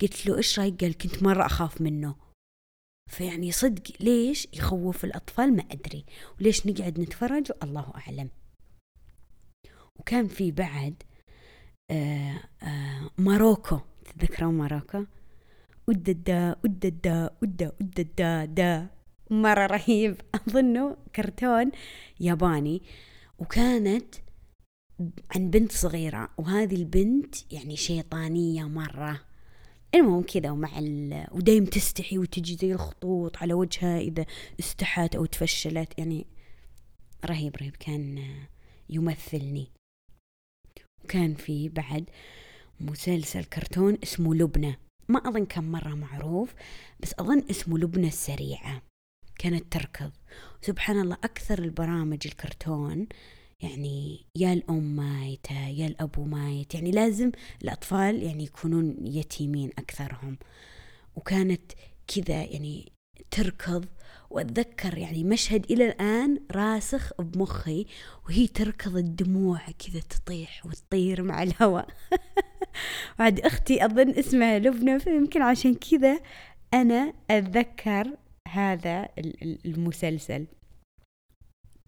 قلت 0.00 0.26
له 0.26 0.36
إيش 0.36 0.58
رأيك؟ 0.58 0.84
قال 0.84 0.98
كنت 0.98 1.22
مرة 1.22 1.46
أخاف 1.46 1.80
منه. 1.80 2.16
فيعني 3.10 3.52
صدق 3.52 3.82
ليش 4.00 4.48
يخوف 4.52 5.04
الأطفال؟ 5.04 5.56
ما 5.56 5.62
أدري. 5.70 6.04
وليش 6.40 6.66
نقعد 6.66 7.00
نتفرج؟ 7.00 7.52
الله 7.62 7.92
أعلم. 7.94 8.30
وكان 10.00 10.28
في 10.28 10.50
بعد 10.50 11.02
ماروكو. 13.18 13.78
تتذكرون 14.04 14.54
ماروكو؟ 14.54 15.04
وددا 15.88 16.56
وددا 16.64 17.30
ودا 17.42 17.72
وددا 17.80 18.44
دا 18.44 18.86
مرة 19.30 19.66
رهيب. 19.66 20.20
أظنه 20.34 20.96
كرتون 21.16 21.70
ياباني. 22.20 22.82
وكانت 23.38 24.14
عن 25.34 25.50
بنت 25.50 25.72
صغيرة. 25.72 26.30
وهذه 26.38 26.74
البنت 26.74 27.52
يعني 27.52 27.76
شيطانية 27.76 28.64
مرة. 28.64 29.20
المهم 29.94 30.22
كذا 30.22 30.50
ومع 30.50 30.78
ال... 30.78 31.26
ودايم 31.32 31.64
تستحي 31.64 32.18
وتجي 32.18 32.56
زي 32.56 32.72
الخطوط 32.72 33.36
على 33.36 33.54
وجهها 33.54 34.00
إذا 34.00 34.26
استحت 34.60 35.16
أو 35.16 35.24
تفشلت. 35.24 35.98
يعني 35.98 36.26
رهيب 37.26 37.56
رهيب. 37.56 37.76
كان 37.76 38.24
يمثلني. 38.88 39.79
وكان 41.10 41.34
في 41.34 41.68
بعد 41.68 42.10
مسلسل 42.80 43.44
كرتون 43.44 43.98
اسمه 44.02 44.34
لبنى. 44.34 44.78
ما 45.08 45.28
أظن 45.28 45.46
كان 45.46 45.70
مرة 45.72 45.94
معروف 45.94 46.54
بس 47.00 47.14
أظن 47.18 47.42
اسمه 47.50 47.78
لبنى 47.78 48.08
السريعة. 48.08 48.82
كانت 49.38 49.72
تركض. 49.72 50.12
سبحان 50.62 51.00
الله 51.00 51.16
أكثر 51.24 51.58
البرامج 51.58 52.18
الكرتون 52.26 53.06
يعني 53.60 54.26
يا 54.36 54.52
الأم 54.52 54.96
مايتة 54.96 55.68
يا 55.68 55.86
الأبو 55.86 56.24
مايت 56.24 56.74
يعني 56.74 56.90
لازم 56.90 57.30
الأطفال 57.62 58.22
يعني 58.22 58.44
يكونون 58.44 58.96
يتيمين 59.06 59.70
أكثرهم. 59.78 60.38
وكانت 61.16 61.72
كذا 62.06 62.44
يعني 62.44 62.92
تركض 63.30 63.86
وأتذكر 64.30 64.98
يعني 64.98 65.24
مشهد 65.24 65.70
إلى 65.70 65.86
الآن 65.86 66.40
راسخ 66.50 67.12
بمخي 67.20 67.86
وهي 68.26 68.46
تركض 68.46 68.96
الدموع 68.96 69.60
كذا 69.78 70.00
تطيح 70.00 70.66
وتطير 70.66 71.22
مع 71.22 71.42
الهواء. 71.42 71.88
بعد 73.18 73.40
أختي 73.40 73.84
أظن 73.84 74.10
اسمها 74.10 74.58
لبنى 74.58 74.98
فيمكن 74.98 75.42
عشان 75.42 75.74
كذا 75.74 76.20
أنا 76.74 77.14
أتذكر 77.30 78.16
هذا 78.48 79.08
المسلسل. 79.64 80.46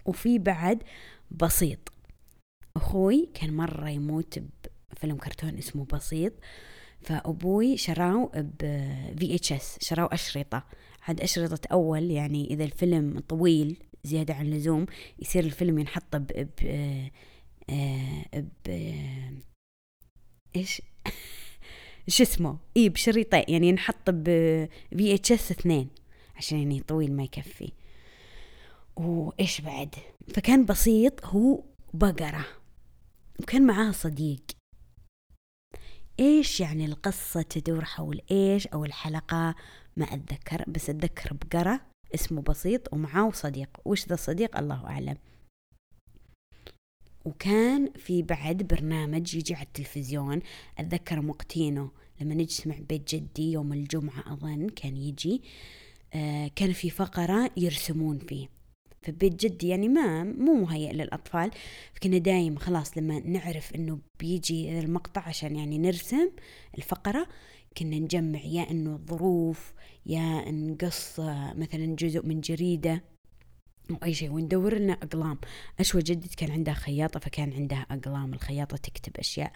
وفي 0.04 0.38
بعد 0.38 0.82
بسيط. 1.30 1.92
أخوي 2.76 3.30
كان 3.34 3.56
مرة 3.56 3.88
يموت 3.88 4.38
بفيلم 4.90 5.16
كرتون 5.16 5.58
اسمه 5.58 5.84
بسيط. 5.84 6.32
فأبوي 7.04 7.76
شراو 7.76 8.30
VHS 9.18 9.76
شراو 9.80 10.06
أشرطة. 10.06 10.62
عاد 11.09 11.21
أشرطة 11.21 11.68
أول 11.73 12.11
يعني 12.11 12.47
إذا 12.50 12.64
الفيلم 12.64 13.18
طويل 13.28 13.76
زيادة 14.04 14.35
عن 14.35 14.47
اللزوم 14.47 14.87
يصير 15.18 15.44
الفيلم 15.44 15.78
ينحط 15.78 16.16
ب 16.16 16.26
ب 16.26 17.11
ب, 17.68 18.44
ب 18.66 18.71
إيش؟ 20.56 20.82
شو 22.09 22.23
اسمه؟ 22.23 22.59
اي 22.76 22.88
بشريطين 22.88 23.44
يعني 23.49 23.68
ينحط 23.68 24.11
ب 24.11 24.25
VHS 24.96 25.50
اثنين 25.50 25.88
عشان 26.37 26.59
يعني 26.59 26.80
طويل 26.80 27.12
ما 27.12 27.23
يكفي. 27.23 27.73
وإيش 28.97 29.61
بعد؟ 29.61 29.94
فكان 30.35 30.64
بسيط 30.64 31.26
هو 31.26 31.64
بقرة 31.94 32.47
وكان 33.40 33.66
معاه 33.66 33.90
صديق. 33.92 34.42
إيش 36.21 36.61
يعني 36.61 36.85
القصة 36.85 37.42
تدور 37.42 37.85
حول 37.85 38.21
إيش 38.31 38.66
أو 38.66 38.85
الحلقة؟ 38.85 39.54
ما 39.97 40.04
أتذكر 40.04 40.64
بس 40.69 40.90
أتذكر 40.90 41.33
بقرة 41.33 41.81
اسمه 42.14 42.42
بسيط 42.42 42.95
ومعاه 42.95 43.31
صديق. 43.31 43.69
وش 43.85 44.09
ذا 44.09 44.14
الصديق؟ 44.14 44.59
الله 44.59 44.87
أعلم. 44.87 45.16
وكان 47.25 47.92
في 47.92 48.23
بعد 48.23 48.62
برنامج 48.62 49.35
يجي 49.35 49.54
على 49.54 49.66
التلفزيون. 49.66 50.40
أتذكر 50.78 51.21
مقتينه 51.21 51.90
لما 52.21 52.35
نجتمع 52.35 52.76
بيت 52.88 53.14
جدي 53.14 53.52
يوم 53.52 53.73
الجمعة 53.73 54.33
أظن 54.33 54.69
كان 54.69 54.97
يجي. 54.97 55.42
آه 56.14 56.50
كان 56.57 56.73
في 56.73 56.90
فقرة 56.90 57.50
يرسمون 57.57 58.19
فيه. 58.19 58.49
في 59.02 59.12
بيت 59.12 59.47
جدي 59.47 59.68
يعني 59.68 59.88
ما 59.88 60.25
مو 60.25 60.54
مهيئ 60.54 60.92
للأطفال 60.92 61.50
فكنا 61.94 62.18
دايم 62.18 62.56
خلاص 62.56 62.99
لما 62.99 63.18
نعرف 63.18 63.75
إنه 63.75 63.99
بيجي 64.21 64.78
المقطع 64.80 65.21
عشان 65.28 65.56
يعني 65.56 65.78
نرسم 65.78 66.30
الفقرة 66.78 67.26
كنا 67.78 67.99
نجمع 67.99 68.40
يا 68.40 68.71
إنه 68.71 69.00
ظروف 69.09 69.73
يا 70.06 70.50
نقص 70.50 71.21
مثلا 71.54 71.97
جزء 71.97 72.26
من 72.26 72.40
جريدة 72.40 73.04
أو 73.90 73.97
أي 74.04 74.14
شيء 74.14 74.30
وندور 74.30 74.78
لنا 74.78 74.92
أقلام. 74.92 75.38
أشوى 75.80 76.02
جدتي 76.02 76.37
كان 76.37 76.50
عندها 76.50 76.75
خياطة 76.75 77.21
فكان 77.21 77.52
عندها 77.52 77.87
أقلام 77.90 78.35
الخياطة 78.35 78.76
تكتب 78.76 79.16
أشياء 79.18 79.52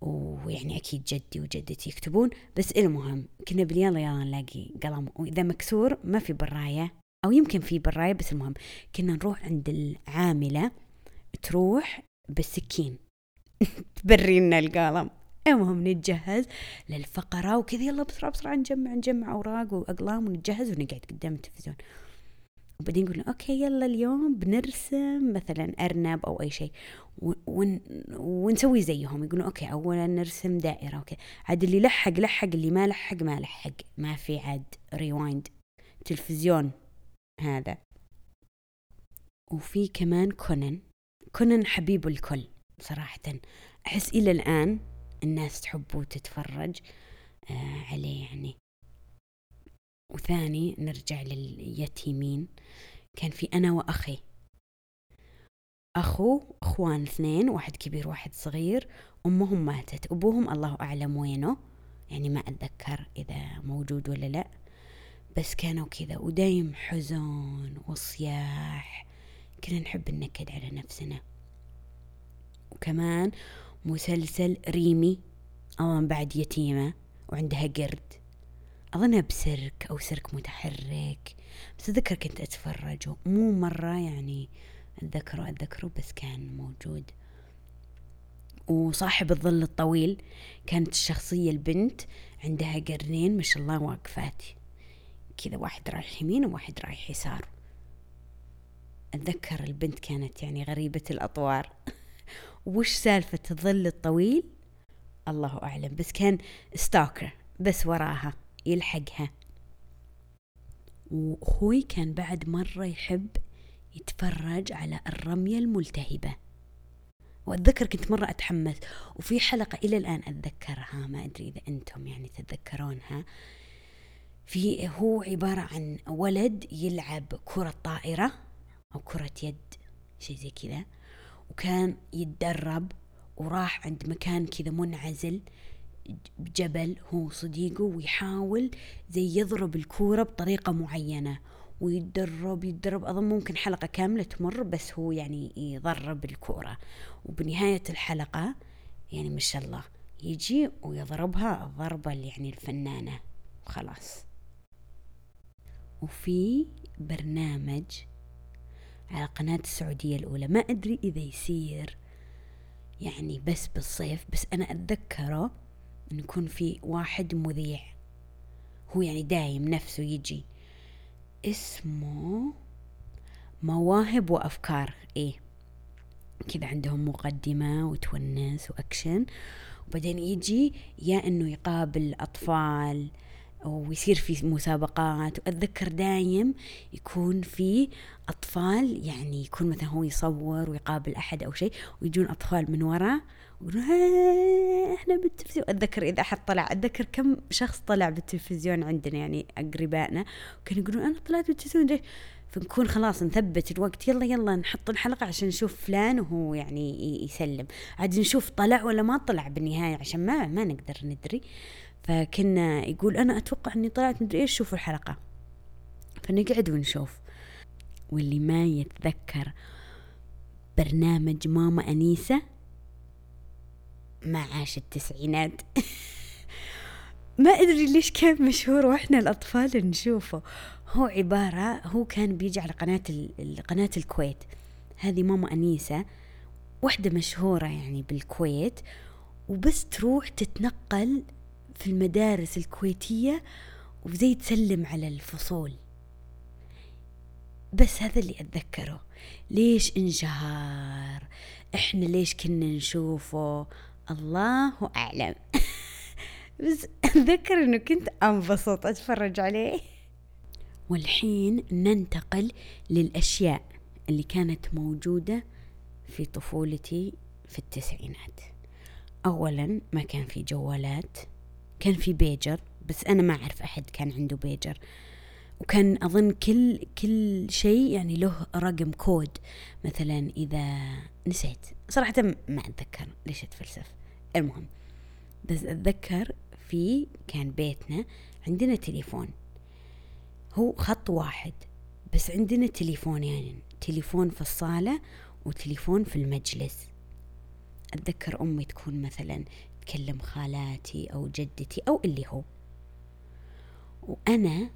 ويعني 0.00 0.76
أكيد 0.76 1.04
جدي 1.04 1.40
وجدتي 1.40 1.90
يكتبون. 1.90 2.30
بس 2.56 2.72
المهم 2.72 3.28
كنا 3.48 3.64
باليلا 3.64 4.00
يلا 4.00 4.24
نلاقي 4.24 4.70
قلم 4.82 5.08
وإذا 5.16 5.42
مكسور 5.42 5.98
ما 6.04 6.18
في 6.18 6.32
براية. 6.32 7.01
أو 7.24 7.32
يمكن 7.32 7.60
في 7.60 7.78
براية 7.78 8.12
بس 8.12 8.32
المهم 8.32 8.54
كنا 8.96 9.12
نروح 9.12 9.44
عند 9.44 9.68
العاملة 9.68 10.70
تروح 11.42 12.02
بالسكين. 12.28 12.98
تبري 13.96 14.40
لنا 14.40 14.58
القلم. 14.58 15.10
المهم 15.46 15.88
نتجهز 15.88 16.46
للفقرة 16.88 17.58
وكذا 17.58 17.82
يلا 17.82 18.02
بسرعة 18.02 18.32
بسرعة 18.32 18.54
نجمع 18.54 18.94
نجمع 18.94 19.32
أوراق 19.32 19.74
وأقلام 19.74 20.26
ونتجهز 20.26 20.70
ونقعد 20.70 21.00
قدام 21.10 21.34
التلفزيون. 21.34 21.76
وبعدين 22.80 23.08
قلنا 23.08 23.24
okay 23.28 23.62
يلا 23.62 23.86
اليوم 23.86 24.34
بنرسم 24.34 25.32
مثلا 25.32 25.72
أرنب 25.80 26.26
أو 26.26 26.40
أي 26.40 26.50
شيء 26.50 26.72
ون 27.46 27.80
ونسوي 28.16 28.82
زيهم. 28.82 29.24
يقولون 29.24 29.44
okay 29.44 29.72
اولا 29.72 30.06
نرسم 30.06 30.58
دائرة 30.58 30.96
okay. 30.96 31.16
عاد 31.44 31.64
اللي 31.64 31.80
لحق 31.80 32.12
لحق 32.12 32.48
اللي 32.54 32.70
ما 32.70 32.86
لحق 32.86 33.22
ما 33.22 33.40
لحق. 33.40 33.72
ما 33.98 34.16
في 34.16 34.38
عاد 34.38 34.64
ريوايند 34.94 35.48
تلفزيون. 36.04 36.70
هذا. 37.42 37.78
وفي 39.52 39.88
كمان 39.88 40.30
كونن. 40.30 40.80
كونن 41.32 41.66
حبيب 41.66 42.08
الكل 42.08 42.48
صراحة. 42.80 43.20
أحس 43.86 44.08
إلى 44.08 44.30
الآن 44.30 44.80
الناس 45.22 45.60
تحبه 45.60 45.98
وتتفرج 45.98 46.80
آه 47.50 47.82
عليه 47.92 48.24
يعني. 48.24 48.56
وثاني 50.12 50.76
نرجع 50.78 51.22
لليتيمين. 51.22 52.48
كان 53.16 53.30
في 53.30 53.48
أنا 53.54 53.72
وأخي. 53.72 54.18
أخو 55.96 56.56
أخوان 56.62 57.02
اثنين 57.02 57.48
واحد 57.48 57.76
كبير 57.76 58.08
واحد 58.08 58.34
صغير. 58.34 58.88
أمهم 59.26 59.64
ماتت. 59.64 60.12
أبوهم 60.12 60.50
الله 60.50 60.76
أعلم 60.80 61.16
وينه؟ 61.16 61.56
يعني 62.10 62.28
ما 62.28 62.40
أتذكر 62.40 63.10
إذا 63.16 63.60
موجود 63.60 64.08
ولا 64.08 64.26
لأ. 64.26 64.61
بس 65.36 65.54
كانوا 65.54 65.86
كذا 65.86 66.18
ودايم 66.18 66.74
حزن 66.74 67.74
وصياح. 67.88 69.06
كنا 69.64 69.78
نحب 69.78 70.08
النكد 70.08 70.50
على 70.50 70.70
نفسنا. 70.70 71.20
وكمان 72.70 73.30
مسلسل 73.84 74.56
ريمي 74.68 75.18
أظن 75.78 76.08
بعد 76.08 76.36
يتيمة 76.36 76.94
وعندها 77.28 77.66
قرد. 77.66 78.12
أظنها 78.94 79.20
بسيرك 79.20 79.86
أو 79.90 79.98
سيرك 79.98 80.34
متحرك. 80.34 81.34
بس 81.78 81.88
أتذكر 81.88 82.14
كنت 82.14 82.40
أتفرج 82.40 83.08
مو 83.26 83.52
مرة 83.52 83.98
يعني 83.98 84.48
أتذكره 85.02 85.48
أتذكره 85.48 85.90
بس 85.98 86.12
كان 86.12 86.56
موجود. 86.56 87.10
وصاحب 88.68 89.32
الظل 89.32 89.62
الطويل 89.62 90.22
كانت 90.66 90.88
الشخصية 90.88 91.50
البنت 91.50 92.00
عندها 92.44 92.78
قرنين 92.78 93.36
ما 93.36 93.42
شاء 93.42 93.62
الله 93.62 93.82
واقفات. 93.82 94.42
كذا 95.36 95.56
واحد 95.56 95.90
رايح 95.90 96.22
يمين 96.22 96.46
وواحد 96.46 96.80
رايح 96.84 97.10
يسار. 97.10 97.48
أتذكر 99.14 99.64
البنت 99.64 99.98
كانت 99.98 100.42
يعني 100.42 100.64
غريبة 100.64 101.02
الأطوار. 101.10 101.72
وش 102.66 102.88
سالفة 102.88 103.38
الظل 103.50 103.86
الطويل؟ 103.86 104.42
الله 105.28 105.62
أعلم 105.62 105.94
بس 105.94 106.12
كان 106.12 106.38
ستاكر 106.74 107.32
بس 107.60 107.86
وراها 107.86 108.32
يلحقها. 108.66 109.30
وأخوي 111.10 111.82
كان 111.82 112.12
بعد 112.12 112.48
مرة 112.48 112.84
يحب 112.84 113.28
يتفرج 113.94 114.72
على 114.72 115.00
الرمية 115.06 115.58
الملتهبة. 115.58 116.36
وأتذكر 117.46 117.86
كنت 117.86 118.10
مرة 118.10 118.30
أتحمس. 118.30 118.76
وفي 119.16 119.40
حلقة 119.40 119.78
إلى 119.84 119.96
الآن 119.96 120.22
أتذكرها 120.26 121.06
ما 121.06 121.24
أدري 121.24 121.48
إذا 121.48 121.60
أنتم 121.68 122.06
يعني 122.06 122.28
تتذكرونها. 122.28 123.24
في 124.46 124.88
هو 124.88 125.22
عبارة 125.22 125.60
عن 125.60 125.98
ولد 126.08 126.64
يلعب 126.72 127.24
كرة 127.44 127.74
طائرة 127.84 128.32
أو 128.94 129.00
كرة 129.00 129.30
يد 129.42 129.56
شيء 130.18 130.36
زي 130.36 130.50
كذا. 130.50 130.84
وكان 131.50 131.96
يتدرب 132.12 132.92
وراح 133.36 133.86
عند 133.86 134.08
مكان 134.08 134.46
كذا 134.46 134.70
منعزل 134.70 135.40
بجبل 136.38 136.96
هو 137.14 137.30
صديقه 137.30 137.84
ويحاول 137.84 138.70
زي 139.10 139.38
يضرب 139.40 139.76
الكورة 139.76 140.22
بطريقة 140.22 140.72
معينة. 140.72 141.38
ويتدرب 141.80 142.64
يتدرب 142.64 143.04
أظن 143.04 143.24
ممكن 143.24 143.56
حلقة 143.56 143.86
كاملة 143.86 144.22
تمر 144.22 144.62
بس 144.62 144.92
هو 144.92 145.12
يعني 145.12 145.52
يضرب 145.56 146.24
الكورة. 146.24 146.78
وبنهاية 147.24 147.82
الحلقة 147.90 148.54
يعني 149.12 149.30
ما 149.30 149.40
شاء 149.40 149.64
الله 149.64 149.84
يجي 150.22 150.70
ويضربها 150.82 151.64
الضربة 151.64 152.12
اللي 152.12 152.28
يعني 152.28 152.48
الفنانة. 152.48 153.20
وخلاص 153.66 154.24
وفي 156.02 156.66
برنامج 156.98 157.84
على 159.10 159.24
قناة 159.24 159.60
السعودية 159.64 160.16
الأولى. 160.16 160.48
ما 160.48 160.60
أدري 160.60 160.98
إذا 161.04 161.20
يصير 161.20 161.96
يعني 163.00 163.42
بس 163.46 163.66
بالصيف 163.66 164.24
بس 164.32 164.46
أنا 164.52 164.70
أتذكره 164.70 165.50
إن 166.12 166.18
يكون 166.18 166.46
في 166.46 166.78
واحد 166.82 167.34
مذيع. 167.34 167.80
هو 168.96 169.02
يعني 169.02 169.22
دايم 169.22 169.68
نفسه 169.68 170.02
يجي. 170.02 170.44
اسمه 171.44 172.54
مواهب 173.62 174.30
وأفكار. 174.30 174.94
إيه. 175.16 175.32
كذا 176.48 176.66
عندهم 176.66 177.08
مقدمة 177.08 177.88
وتونس 177.88 178.70
وأكشن. 178.70 179.26
وبعدين 179.88 180.18
يجي 180.18 180.74
يا 181.02 181.26
إنه 181.26 181.50
يقابل 181.50 182.14
أطفال 182.20 183.10
ويصير 183.64 184.14
في 184.14 184.46
مسابقات. 184.46 185.38
وأتذكر 185.38 185.88
دايم 185.88 186.54
يكون 186.92 187.40
في 187.42 187.88
أطفال 188.28 189.00
يعني 189.06 189.42
يكون 189.44 189.68
مثلا 189.70 189.88
هو 189.88 190.02
يصور 190.02 190.70
ويقابل 190.70 191.14
أحد 191.14 191.42
أو 191.42 191.52
شيء 191.52 191.72
ويجون 192.02 192.28
أطفال 192.28 192.70
من 192.70 192.82
ورا 192.82 193.20
يقولون 193.60 193.82
"ها، 193.82 194.94
إحنا 194.94 195.16
بالتلفزيون. 195.16 195.66
أتذكر 195.68 196.02
إذا 196.02 196.20
أحد 196.20 196.44
طلع 196.44 196.68
أتذكر 196.70 197.04
كم 197.12 197.36
شخص 197.50 197.78
طلع 197.86 198.08
بالتلفزيون 198.08 198.82
عندنا 198.82 199.18
يعني 199.18 199.46
أقربائنا 199.58 200.24
وكانوا 200.60 200.82
يقولون 200.82 201.02
أنا 201.04 201.18
طلعت 201.28 201.46
بالتلفزيون 201.46 201.86
ليش؟ 201.86 202.00
فنكون 202.48 202.88
خلاص 202.88 203.22
نثبت 203.22 203.70
الوقت 203.70 204.08
يلا 204.08 204.24
يلا 204.24 204.56
نحط 204.56 204.90
الحلقة 204.90 205.26
عشان 205.26 205.48
نشوف 205.48 205.74
فلان 205.86 206.20
وهو 206.20 206.54
يعني 206.54 207.24
يسلم. 207.24 207.66
عاد 207.98 208.18
نشوف 208.18 208.50
طلع 208.50 208.84
ولا 208.84 209.02
ما 209.02 209.16
طلع 209.16 209.48
بالنهاية 209.48 209.96
عشان 209.96 210.26
ما 210.26 210.46
ما 210.46 210.64
نقدر 210.64 210.94
ندري. 211.04 211.40
فكنا 212.02 212.86
يقول 212.86 213.16
أنا 213.16 213.38
أتوقع 213.38 213.74
إني 213.74 213.88
طلعت 213.88 214.22
مدري 214.22 214.40
إيش 214.40 214.56
شوفوا 214.56 214.78
الحلقة. 214.78 215.16
فنقعد 216.22 216.70
ونشوف. 216.70 217.18
واللي 218.10 218.38
ما 218.38 218.64
يتذكر 218.64 219.52
برنامج 220.78 221.48
ماما 221.48 221.88
أنيسة 221.88 222.42
ما 224.26 224.38
عاش 224.38 224.78
التسعينات. 224.78 225.62
ما 227.38 227.50
أدري 227.50 227.86
ليش 227.86 228.10
كان 228.10 228.42
مشهور 228.42 228.86
وإحنا 228.86 229.18
الأطفال 229.18 229.70
نشوفه. 229.88 230.42
هو 230.88 231.04
عبارة 231.04 231.80
هو 231.86 232.04
كان 232.04 232.36
بيجي 232.36 232.60
على 232.60 232.72
قناة 232.72 233.02
قناة 233.68 233.90
الكويت. 233.96 234.44
هذه 234.96 235.22
ماما 235.22 235.52
أنيسة 235.52 236.04
واحدة 236.82 237.10
مشهورة 237.10 237.66
يعني 237.66 238.02
بالكويت 238.02 238.80
وبس 239.48 239.84
تروح 239.84 240.28
تتنقل 240.28 241.22
في 241.82 241.90
المدارس 241.90 242.56
الكويتية 242.56 243.42
وزي 244.02 244.34
تسلم 244.34 244.86
على 244.86 245.08
الفصول. 245.08 245.72
بس 247.72 248.02
هذا 248.02 248.20
اللي 248.20 248.34
أتذكره. 248.40 249.02
ليش 249.50 249.96
انشهر 249.96 251.22
إحنا 251.74 252.04
ليش 252.04 252.34
كنا 252.34 252.66
نشوفه؟ 252.66 253.66
الله 254.10 254.90
أعلم. 254.96 255.34
بس 256.60 256.86
أتذكر 257.04 257.54
أنه 257.54 257.76
كنت 257.76 258.08
أنبسط 258.22 258.86
أتفرج 258.86 259.40
عليه. 259.40 259.80
والحين 260.88 261.64
ننتقل 261.72 262.52
للأشياء 262.90 263.62
اللي 264.08 264.22
كانت 264.22 264.74
موجودة 264.74 265.44
في 266.08 266.24
طفولتي 266.24 267.12
في 267.48 267.58
التسعينات. 267.58 268.40
أولا 269.26 269.80
ما 269.92 270.02
كان 270.02 270.26
في 270.26 270.42
جوالات. 270.42 271.31
كان 271.82 271.94
في 271.94 272.12
بيجر 272.12 272.60
بس 272.88 273.04
أنا 273.04 273.22
ما 273.22 273.34
أعرف 273.34 273.62
أحد 273.62 273.90
كان 273.90 274.12
عنده 274.12 274.36
بيجر. 274.36 274.78
وكان 275.60 275.98
أظن 276.02 276.30
كل 276.30 276.86
كل 276.98 277.46
شيء 277.50 277.90
يعني 277.90 278.16
له 278.16 278.46
رقم 278.56 278.90
كود. 278.90 279.28
مثلا 279.84 280.32
إذا 280.36 280.88
نسيت. 281.26 281.66
صراحة 281.88 282.14
ما 282.48 282.60
أتذكر 282.60 283.08
ليش 283.26 283.44
أتفلسف. 283.44 283.94
المهم 284.36 284.66
بس 285.44 285.64
أتذكر 285.64 286.32
في 286.68 287.06
كان 287.28 287.50
بيتنا 287.50 288.04
عندنا 288.46 288.76
تليفون. 288.76 289.28
هو 290.54 290.72
خط 290.72 291.10
واحد 291.10 291.52
بس 292.14 292.30
عندنا 292.30 292.66
تليفونين 292.66 293.44
يعني 293.44 293.58
تليفون 293.80 294.30
في 294.30 294.40
الصالة 294.40 295.00
وتليفون 295.44 296.04
في 296.04 296.16
المجلس. 296.16 296.88
أتذكر 297.94 298.40
أمي 298.40 298.64
تكون 298.64 299.02
مثلا 299.02 299.44
تكلم 299.86 300.18
خالاتي 300.18 301.06
أو 301.06 301.28
جدتي 301.28 301.82
أو 301.88 302.00
اللي 302.04 302.24
هو. 302.28 302.42
وأنا 304.02 304.70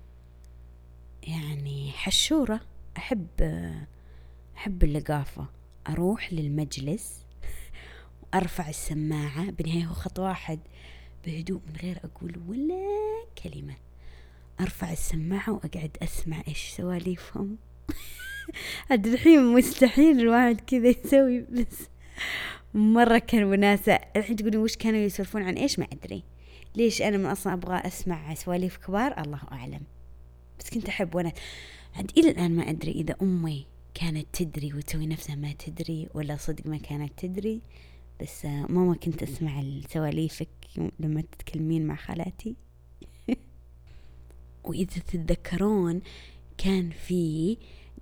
يعني 1.23 1.93
حشورة 1.93 2.61
أحب 2.97 3.29
أحب 4.57 4.85
اللقافة. 4.85 5.47
أروح 5.89 6.33
للمجلس 6.33 7.25
وأرفع 8.23 8.69
السماعة. 8.69 9.51
بالنهاية 9.51 9.85
هو 9.85 9.95
خط 9.95 10.19
واحد 10.19 10.61
بهدوء 11.27 11.61
من 11.67 11.77
غير 11.83 12.01
أقول 12.05 12.41
ولا 12.49 13.27
كلمة. 13.45 13.75
أرفع 14.61 14.93
السماعة 14.93 15.53
وأقعد 15.53 15.97
أسمع 16.03 16.43
إيش 16.49 16.69
سواليفهم. 16.69 17.57
عاد 18.91 19.07
الحين 19.07 19.55
مستحيل 19.55 20.21
الواحد 20.21 20.61
كذا 20.61 20.89
يسوي 20.89 21.41
بس 21.41 21.89
مرة 22.77 23.19
كان 23.19 23.45
وناسة 23.45 23.93
الحين 24.17 24.37
تقولي 24.37 24.57
وش 24.57 24.77
كانوا 24.77 24.99
يسولفون 24.99 25.43
عن 25.43 25.55
إيش؟ 25.55 25.79
ما 25.79 25.87
أدري. 25.93 26.23
ليش 26.75 27.03
أنا 27.03 27.17
من 27.17 27.27
أصلا 27.27 27.53
أبغى 27.53 27.77
أسمع 27.77 28.35
سواليف 28.35 28.77
كبار؟ 28.77 29.21
الله 29.21 29.41
أعلم. 29.53 29.81
بس 30.59 30.71
كنت 30.71 30.89
أحب 30.89 31.15
وأنا 31.15 31.33
عاد 31.95 32.11
إلى 32.19 32.31
الآن 32.31 32.57
ما 32.57 32.71
أدري 32.71 32.91
إذا 32.91 33.17
أمي 33.23 33.67
كانت 33.95 34.27
تدري 34.33 34.75
وتسوي 34.75 35.07
نفسها 35.07 35.35
ما 35.35 35.53
تدري 35.53 36.09
ولا 36.15 36.37
صدق 36.37 36.67
ما 36.67 36.77
كانت 36.77 37.13
تدري. 37.17 37.61
بس 38.23 38.45
آه، 38.45 38.67
ماما 38.69 38.95
كنت 38.95 39.23
أسمع 39.23 39.65
سواليفك 39.89 40.49
لما 41.01 41.21
تتكلمين 41.21 41.87
مع 41.87 41.97
خالاتي. 41.97 42.57
وإذا 44.65 45.01
تتذكرون 45.01 46.01
كان 46.59 46.91
في 46.91 47.57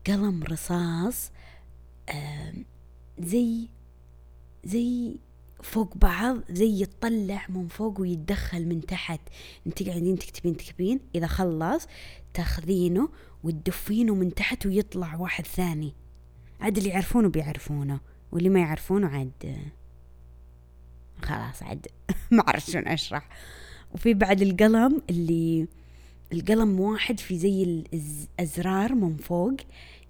قلم 0.06 0.42
رصاص 0.42 1.32
زي 3.18 3.68
زي 4.64 5.16
فوق 5.62 5.96
بعض 5.96 6.38
زي 6.50 6.80
يتطلع 6.82 7.46
من 7.48 7.68
فوق 7.68 8.00
ويتدخل 8.00 8.66
من 8.66 8.86
تحت. 8.86 9.20
انت 9.66 9.82
قاعدين 9.82 10.18
تكتبين 10.18 10.56
تكتبين. 10.56 11.00
إذا 11.14 11.26
خلص 11.26 11.86
تاخذينه 12.34 13.08
وتدفينه 13.44 14.14
من 14.14 14.34
تحت 14.34 14.66
ويطلع 14.66 15.16
واحد 15.16 15.46
ثاني. 15.46 15.92
عاد 16.60 16.78
اللي 16.78 16.90
يعرفونه 16.90 17.28
بيعرفونه 17.28 18.00
واللي 18.32 18.48
ما 18.48 18.60
يعرفونه 18.60 19.06
عاد 19.06 19.56
خلاص 21.22 21.62
عاد 21.62 21.86
ما 22.30 22.48
أعرف 22.48 22.66
شلون 22.66 22.88
أشرح. 22.88 23.28
وفي 23.94 24.14
بعد 24.14 24.42
القلم 24.42 25.02
اللي 25.10 25.66
القلم 26.32 26.80
واحد 26.80 27.20
في 27.20 27.38
زي 27.38 27.62
الأزرار 27.62 28.94
من 28.94 29.16
فوق 29.16 29.56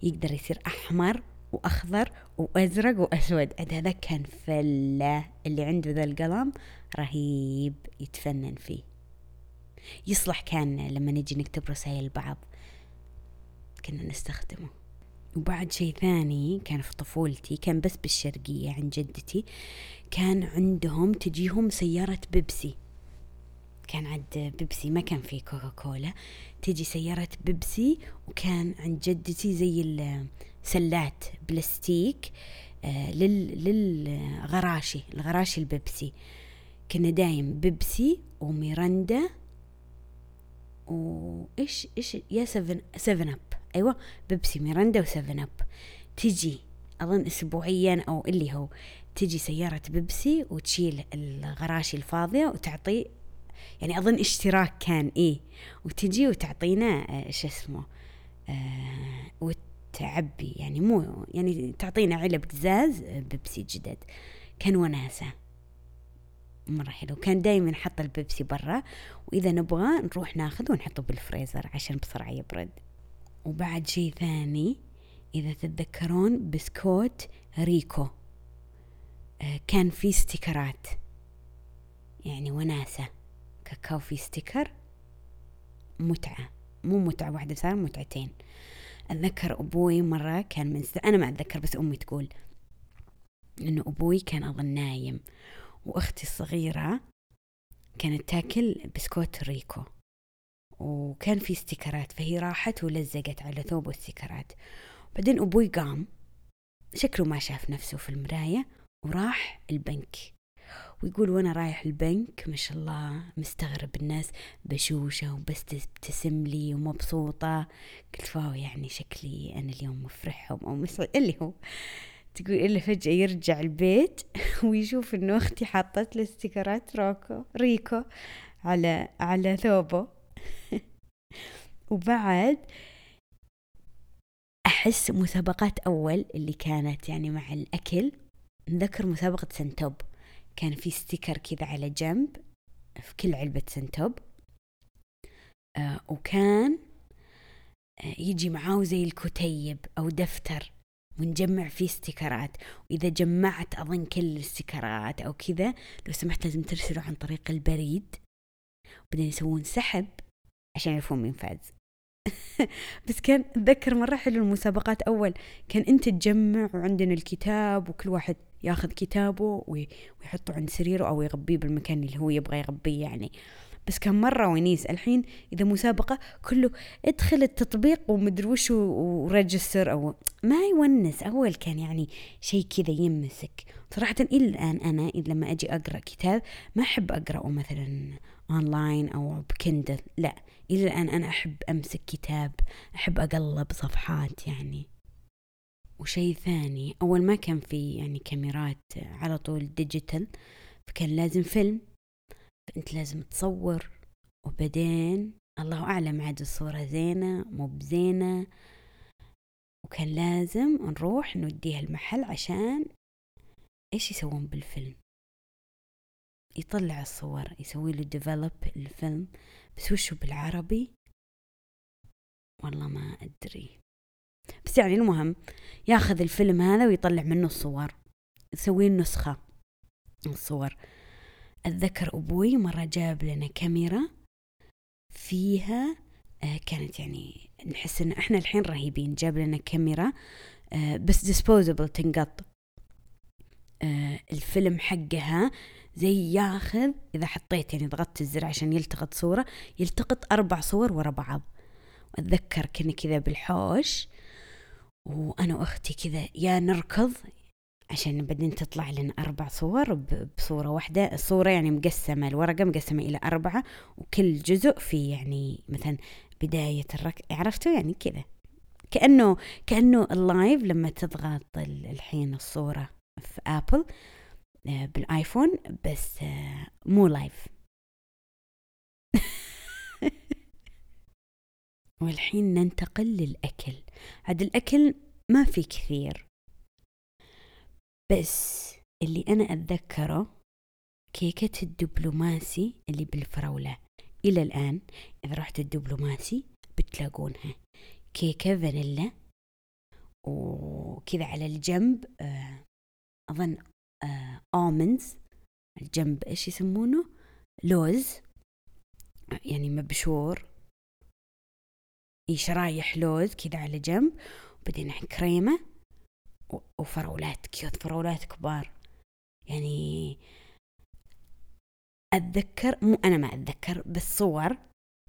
يقدر 0.03 0.33
يصير 0.33 0.59
أحمر. 0.67 1.23
وأخضر 1.55 2.11
وأزرق 2.39 3.01
وأسود. 3.01 3.53
عاد 3.59 3.75
هذا 3.75 3.91
كان 3.91 4.23
فلة 4.47 5.25
اللي 5.47 5.65
عنده 5.65 5.91
ذا 5.91 6.05
القلم 6.05 6.53
رهيب 6.99 7.75
يتفنن 8.01 8.55
فيه. 8.55 8.83
يصلح 10.07 10.41
كان 10.41 10.89
لما 10.89 11.13
نجي 11.13 11.35
نكتب 11.35 11.71
رسائل 11.71 12.09
بعض 12.09 12.37
كنا 13.85 14.03
نستخدمه. 14.03 14.69
وبعد 15.37 15.73
شيء 15.73 15.95
ثاني 16.01 16.61
كان 16.65 16.81
في 16.81 16.97
طفولتي 16.97 17.57
كان 17.57 17.81
بس 17.81 17.97
بالشرقية 17.97 18.73
عند 18.73 18.91
جدتي 18.91 19.45
كان 20.11 20.43
عندهم 20.43 21.13
تجيهم 21.13 21.71
سيارة 21.71 22.19
بيبسي. 22.33 22.77
كان 23.89 24.07
عند 24.07 24.53
بيبسي 24.59 24.91
ما 24.91 25.01
كان 25.01 25.23
في 25.23 25.41
كوكا 25.41 25.69
كولا 25.69 26.13
تجي 26.63 26.85
سيارة 26.85 27.29
بيبسي 27.45 27.99
وكان 28.29 28.75
عند 28.79 29.01
جدتي 29.01 29.55
زي 29.55 29.81
السلات 30.65 31.25
بلاستيك 31.49 32.33
آه، 32.85 33.11
لل 33.11 33.65
للغراشي 33.65 35.01
الغراشي 35.15 35.61
البيبسي. 35.61 36.13
كنا 36.93 37.11
دايم 37.11 37.61
بيبسي 37.61 38.21
وميرندا 38.41 39.29
وايش 40.87 41.89
إيش 41.99 42.17
يا 42.31 42.45
سفن 42.45 42.81
سفن 42.97 43.29
أب. 43.29 43.39
أيوه 43.77 43.97
بيبسي 44.29 44.59
ميرندا 44.59 45.01
وسفن 45.01 45.39
أب. 45.39 45.49
تجي 46.17 46.59
أظن 47.01 47.27
اسبوعيا 47.27 48.05
أو 48.09 48.25
اللي 48.29 48.53
هو 48.53 48.69
تجي 49.15 49.39
سيارة 49.39 49.83
بيبسي 49.91 50.47
وتشيل 50.51 51.05
الغراشي 51.15 51.97
الفاضية 51.97 52.47
وتعطي 52.47 53.07
يعني 53.81 53.99
أظن 53.99 54.15
اشتراك 54.15 54.75
كان 54.81 55.13
إيه. 55.17 55.41
وتجي 55.85 56.29
وتعطينا 56.29 57.11
آه، 57.11 57.31
شو 57.31 57.49
اسمه 57.49 57.85
آه 58.49 59.31
وتعبي 59.95 60.53
يعني 60.57 60.81
مو 60.81 61.27
يعني 61.29 61.73
تعطينا 61.79 62.17
علب 62.17 62.45
قزاز 62.45 63.03
آه، 63.03 63.21
بيبسي 63.21 63.63
جدد. 63.63 63.97
كان 64.59 64.77
وناسة. 64.77 65.27
مرة 66.67 66.91
حلو. 66.91 67.17
كان 67.17 67.43
دايما 67.43 67.71
نحط 67.71 68.01
البيبسي 68.01 68.45
برا 68.45 68.83
وإذا 69.27 69.53
نبغى 69.53 70.01
نروح 70.01 70.37
ناخذ 70.37 70.73
ونحطه 70.73 71.03
بالفريزر 71.03 71.71
عشان 71.75 71.97
بسرعة 71.97 72.31
يبرد. 72.31 72.71
وبعد 73.45 73.87
شيء 73.87 74.15
ثاني 74.15 74.77
إذا 75.35 75.53
تتذكرون 75.53 76.51
بسكوت 76.51 77.29
ريكو. 77.59 78.09
آه، 79.43 79.61
كان 79.67 79.91
في 79.91 80.13
ستيكرات. 80.13 80.87
يعني 82.25 82.51
وناسة. 82.51 83.09
كاكاو 83.65 83.99
في 83.99 84.17
sticker. 84.17 84.71
متعة. 85.99 86.51
مو 86.85 86.99
متعة 86.99 87.31
واحدة 87.31 87.55
صار 87.55 87.75
متعتين. 87.75 88.31
أتذكر 89.11 89.61
أبوي 89.61 90.03
مرة 90.03 90.41
كان 90.41 90.73
من 90.73 90.83
س... 90.83 90.97
أنا 90.97 91.17
ما 91.17 91.29
أتذكر 91.29 91.59
بس 91.59 91.77
أمي 91.77 91.97
تقول 91.97 92.29
إنه 93.61 93.83
أبوي 93.87 94.21
كان 94.21 94.45
أظن 94.45 94.67
نايم 94.67 95.21
وأختي 95.87 96.23
الصغيرة 96.23 97.01
كانت 97.99 98.29
تاكل 98.29 98.91
بسكوت 98.97 99.45
ريكو 99.45 99.85
وكان 100.79 101.39
في 101.39 101.55
stickers 101.55 102.13
فهي 102.13 102.39
راحت 102.39 102.85
ولزقت 102.85 103.43
على 103.43 103.63
ثوب 103.63 103.89
ال 103.89 103.95
stickers. 103.95 104.53
بعدين 105.15 105.41
أبوي 105.41 105.69
قام 105.69 106.07
شكله 106.95 107.27
ما 107.27 107.39
شاف 107.39 107.71
نفسه 107.71 107.99
في 107.99 108.09
المراية 108.09 108.67
وراح 109.05 109.61
البنك. 109.71 110.17
ويقول 111.05 111.31
وأنا 111.31 111.53
رايح 111.53 111.85
البنك 111.85 112.45
ما 112.47 112.57
شاء 112.57 112.79
الله 112.79 113.23
مستغرب 113.37 113.91
الناس 114.01 114.31
بشوشة 114.65 115.35
وبس 115.35 115.65
تبتسم 115.65 116.45
لي 116.47 116.75
ومبسوطة. 116.75 117.67
قلت 118.19 118.37
wow 118.37 118.53
يعني 118.53 118.89
شكلي 118.89 119.53
أنا 119.57 119.73
اليوم 119.73 120.03
مفرحهم 120.05 120.59
أو 120.67 120.75
مسعد 120.75 121.09
اللي 121.17 121.37
هو 121.43 121.53
تقول 122.35 122.57
إلا 122.57 122.81
فجأة 122.81 123.13
يرجع 123.13 123.61
البيت 123.61 124.21
ويشوف 124.65 125.15
إنه 125.15 125.37
أختي 125.37 125.67
حطت 125.67 126.17
له 126.17 126.23
stickers 126.23 126.97
روكو 126.97 127.45
ريكو 127.57 128.03
على 128.65 129.09
على 129.21 129.57
ثوبه. 129.57 130.09
وبعد 131.91 132.59
أحس 134.67 135.11
مسابقات 135.11 135.79
أول 135.79 136.25
اللي 136.35 136.53
كانت 136.53 137.09
يعني 137.09 137.31
مع 137.31 137.53
الأكل. 137.53 138.13
نذكر 138.69 139.07
مسابقة 139.07 139.49
سنتوب. 139.53 139.95
كان 140.57 140.75
في 140.75 140.91
sticker 140.91 141.39
كذا 141.39 141.67
على 141.69 141.91
جنب 141.91 142.37
في 143.01 143.15
كل 143.21 143.35
علبة 143.35 143.63
سنتوب. 143.69 144.19
آه 145.77 146.01
وكان 146.09 146.79
آه 148.05 148.15
يجي 148.19 148.51
معاه 148.51 148.83
زي 148.83 149.05
الكتيب 149.05 149.79
أو 149.99 150.09
دفتر 150.09 150.73
ونجمع 151.19 151.69
فيه 151.69 151.85
stickers 151.85 152.57
وإذا 152.91 153.09
جمعت 153.09 153.75
أظن 153.75 154.05
كل 154.05 154.21
ال 154.21 154.32
stickers 154.32 155.21
أو 155.21 155.33
كذا 155.33 155.75
لو 156.07 156.13
سمحت 156.13 156.45
لازم 156.45 156.63
ترسلوا 156.63 157.03
عن 157.03 157.15
طريق 157.15 157.51
البريد. 157.51 158.17
بعدين 159.13 159.29
يسوون 159.29 159.65
سحب 159.65 160.07
عشان 160.77 160.93
يعرفون 160.93 161.23
مين 161.23 161.33
فاز. 161.33 161.73
بس 163.09 163.21
كان 163.21 163.41
أتذكر 163.41 163.95
مرة 163.95 164.17
حلو 164.17 164.43
المسابقات. 164.43 165.03
أول 165.03 165.35
كان 165.69 165.83
أنت 165.83 166.09
تجمع 166.09 166.71
وعندنا 166.75 167.15
الكتاب 167.15 167.89
وكل 167.89 168.09
واحد 168.09 168.37
ياخذ 168.65 168.89
كتابه 168.89 169.65
ويحطه 169.67 170.55
عند 170.55 170.71
سريره 170.71 171.09
أو 171.09 171.23
يغبيه 171.23 171.57
بالمكان 171.59 172.03
اللي 172.03 172.19
هو 172.19 172.31
يبغى 172.31 172.59
يغبيه 172.59 173.03
يعني. 173.03 173.33
بس 173.87 173.99
كان 173.99 174.21
مرة 174.21 174.49
ونيس 174.49 174.87
الحين 174.87 175.23
إذا 175.53 175.65
مسابقة 175.65 176.19
كله 176.49 176.71
ادخل 177.05 177.43
التطبيق 177.43 178.01
ومدري 178.09 178.47
وش 178.47 178.71
ورجستر 178.71 179.93
أو 179.93 180.15
ما 180.43 180.57
يونس 180.71 181.23
أول 181.23 181.55
كان 181.55 181.79
يعني 181.79 182.09
شيء 182.41 182.67
كذا 182.77 182.91
يمسك. 182.91 183.65
صراحة 183.95 184.15
إلى 184.21 184.47
الآن 184.47 184.77
أنا 184.77 185.11
لما 185.27 185.51
أجي 185.51 185.71
أقرأ 185.75 185.99
كتاب 185.99 186.43
ما 186.75 186.83
أحب 186.83 187.13
أقرأه 187.13 187.49
مثلا 187.49 188.19
أونلاين 188.51 189.09
أو 189.09 189.43
ب 189.51 189.58
Kindle 189.58 189.99
لا. 190.19 190.35
إلى 190.71 190.85
الآن 190.85 191.09
أنا 191.09 191.29
أحب 191.29 191.57
أمسك 191.71 192.01
كتاب 192.07 192.53
أحب 192.95 193.19
أقلب 193.21 193.67
صفحات 193.73 194.47
يعني. 194.47 194.94
وشيء 196.05 196.35
ثاني. 196.35 196.97
أول 197.03 197.23
ما 197.23 197.35
كان 197.35 197.61
في 197.61 197.95
يعني 197.95 198.19
كاميرات 198.19 198.83
على 198.97 199.39
طول 199.39 199.75
digital 199.75 200.27
فكان 200.89 201.17
لازم 201.17 201.43
فيلم. 201.43 201.81
فأنت 202.69 202.95
لازم 202.95 203.23
تصور. 203.23 203.91
وبعدين 204.47 205.35
الله 205.59 205.85
أعلم 205.85 206.21
عاد 206.21 206.41
الصورة 206.41 206.85
زينة 206.85 207.45
مو 207.45 207.67
بزينة. 207.67 208.47
وكان 209.85 210.09
لازم 210.09 210.79
نروح 210.87 211.37
نوديها 211.37 211.81
المحل 211.81 212.25
عشان 212.25 212.87
إيش 213.95 214.11
يسوون 214.11 214.47
بالفيلم. 214.47 214.95
يطلع 216.59 217.03
الصور 217.03 217.45
يسوي 217.59 217.93
له 217.93 218.03
ديفلوب 218.03 218.53
الفيلم. 218.77 219.29
بس 219.77 219.93
وشو 219.93 220.17
بالعربي؟ 220.17 220.91
والله 222.63 222.89
ما 222.89 223.19
أدري. 223.23 223.84
بس 224.67 224.79
يعني 224.79 224.95
المهم. 224.95 225.37
ياخذ 225.89 226.21
الفيلم 226.21 226.61
هذا 226.61 226.87
ويطلع 226.87 227.23
منه 227.23 227.47
الصور. 227.47 227.95
يسوي 228.53 228.89
نسخة 228.89 229.37
الصور. 230.27 230.77
أتذكر 231.67 232.11
أبوي 232.15 232.57
مرة 232.57 232.85
جاب 232.85 233.25
لنا 233.25 233.47
كاميرا 233.47 234.09
فيها 235.13 235.97
آه 236.43 236.61
كانت 236.67 236.99
يعني 236.99 237.51
نحس 237.67 238.03
إن 238.03 238.13
إحنا 238.13 238.39
الحين 238.39 238.63
رهيبين. 238.63 239.15
جاب 239.15 239.39
لنا 239.39 239.57
كاميرا 239.57 240.13
آه 240.73 240.97
بس 240.97 241.25
ديسبوزبل 241.25 241.89
تنقط. 241.89 242.41
آه 243.83 244.21
الفيلم 244.33 244.79
حقها 244.79 245.51
زي 245.97 246.33
ياخذ 246.33 246.91
إذا 247.15 247.27
حطيت 247.27 247.75
يعني 247.75 247.87
ضغطت 247.87 248.21
الزر 248.21 248.45
عشان 248.45 248.73
يلتقط 248.73 249.15
صورة 249.15 249.47
يلتقط 249.79 250.33
أربع 250.33 250.61
صور 250.61 250.93
ورا 250.93 251.11
بعض. 251.11 251.43
وأتذكر 252.15 252.67
كنا 252.67 252.93
كذا 252.93 253.19
بالحوش. 253.19 254.09
وأنا 255.09 255.57
وأختي 255.57 255.95
كذا 255.95 256.29
يا 256.35 256.61
نركض 256.61 257.13
عشان 257.91 258.27
بعدين 258.27 258.55
تطلع 258.55 258.91
لنا 258.91 259.15
أربع 259.19 259.49
صور 259.49 259.95
بصورة 260.39 260.69
واحدة 260.69 261.15
الصورة 261.15 261.51
يعني 261.51 261.71
مقسمة 261.71 262.29
الورقة 262.29 262.65
مقسمة 262.65 263.03
إلى 263.03 263.21
أربعة 263.25 263.65
وكل 263.99 264.39
جزء 264.39 264.79
في 264.79 265.11
يعني 265.11 265.65
مثلا 265.69 265.97
بداية 266.43 266.85
الرك 266.95 267.23
عرفتوا 267.31 267.73
يعني 267.73 267.95
كذا؟ 267.95 268.25
كأنه 268.91 269.37
كأنه 269.67 270.07
اللايف 270.11 270.63
لما 270.63 270.91
تضغط 270.91 271.47
الحين 271.57 272.35
الصورة 272.35 272.91
في 273.21 273.41
آبل 273.47 273.85
آه، 274.67 274.87
بالآيفون 274.87 275.51
بس 275.85 276.23
آه، 276.23 276.67
مو 276.87 277.07
لايف 277.07 277.49
والحين 282.03 282.55
ننتقل 282.55 283.07
للأكل. 283.07 283.75
هذا 284.25 284.45
الأكل 284.45 284.95
ما 285.31 285.45
في 285.45 285.63
كثير. 285.63 286.27
بس 288.13 288.75
اللي 289.03 289.25
أنا 289.29 289.45
أتذكره 289.45 290.41
كيكة 291.13 291.63
الدبلوماسي 291.63 292.75
اللي 292.91 293.05
بالفراولة. 293.05 293.79
إلى 294.25 294.43
الآن 294.43 294.81
إذا 295.25 295.35
رحت 295.35 295.59
الدبلوماسي 295.61 296.45
بتلاقونها. 296.79 297.55
كيكة 298.15 298.57
فانيلا 298.61 299.13
وكذا 300.27 301.25
على 301.25 301.47
الجنب 301.47 302.05
آه، 302.21 302.65
أظن 303.31 303.57
آمنز 304.55 305.17
الجنب 305.83 306.25
إيش 306.25 306.49
يسمونه؟ 306.49 307.05
لوز 307.65 308.21
يعني 309.45 309.71
مبشور. 309.71 310.47
شرايح 312.33 312.97
لوز 312.99 313.35
كذا 313.35 313.59
على 313.59 313.79
جنب 313.79 314.13
وبعدين 314.63 314.91
كريمة 314.93 315.61
وفراولات 316.81 317.47
cute 317.47 317.83
فراولات 317.83 318.25
كبار. 318.25 318.71
يعني 319.49 320.19
أتذكر 322.15 322.79
مو 322.83 322.95
أنا 323.05 323.17
ما 323.17 323.27
أتذكر 323.27 323.83
بس 323.87 324.19
صور 324.19 324.57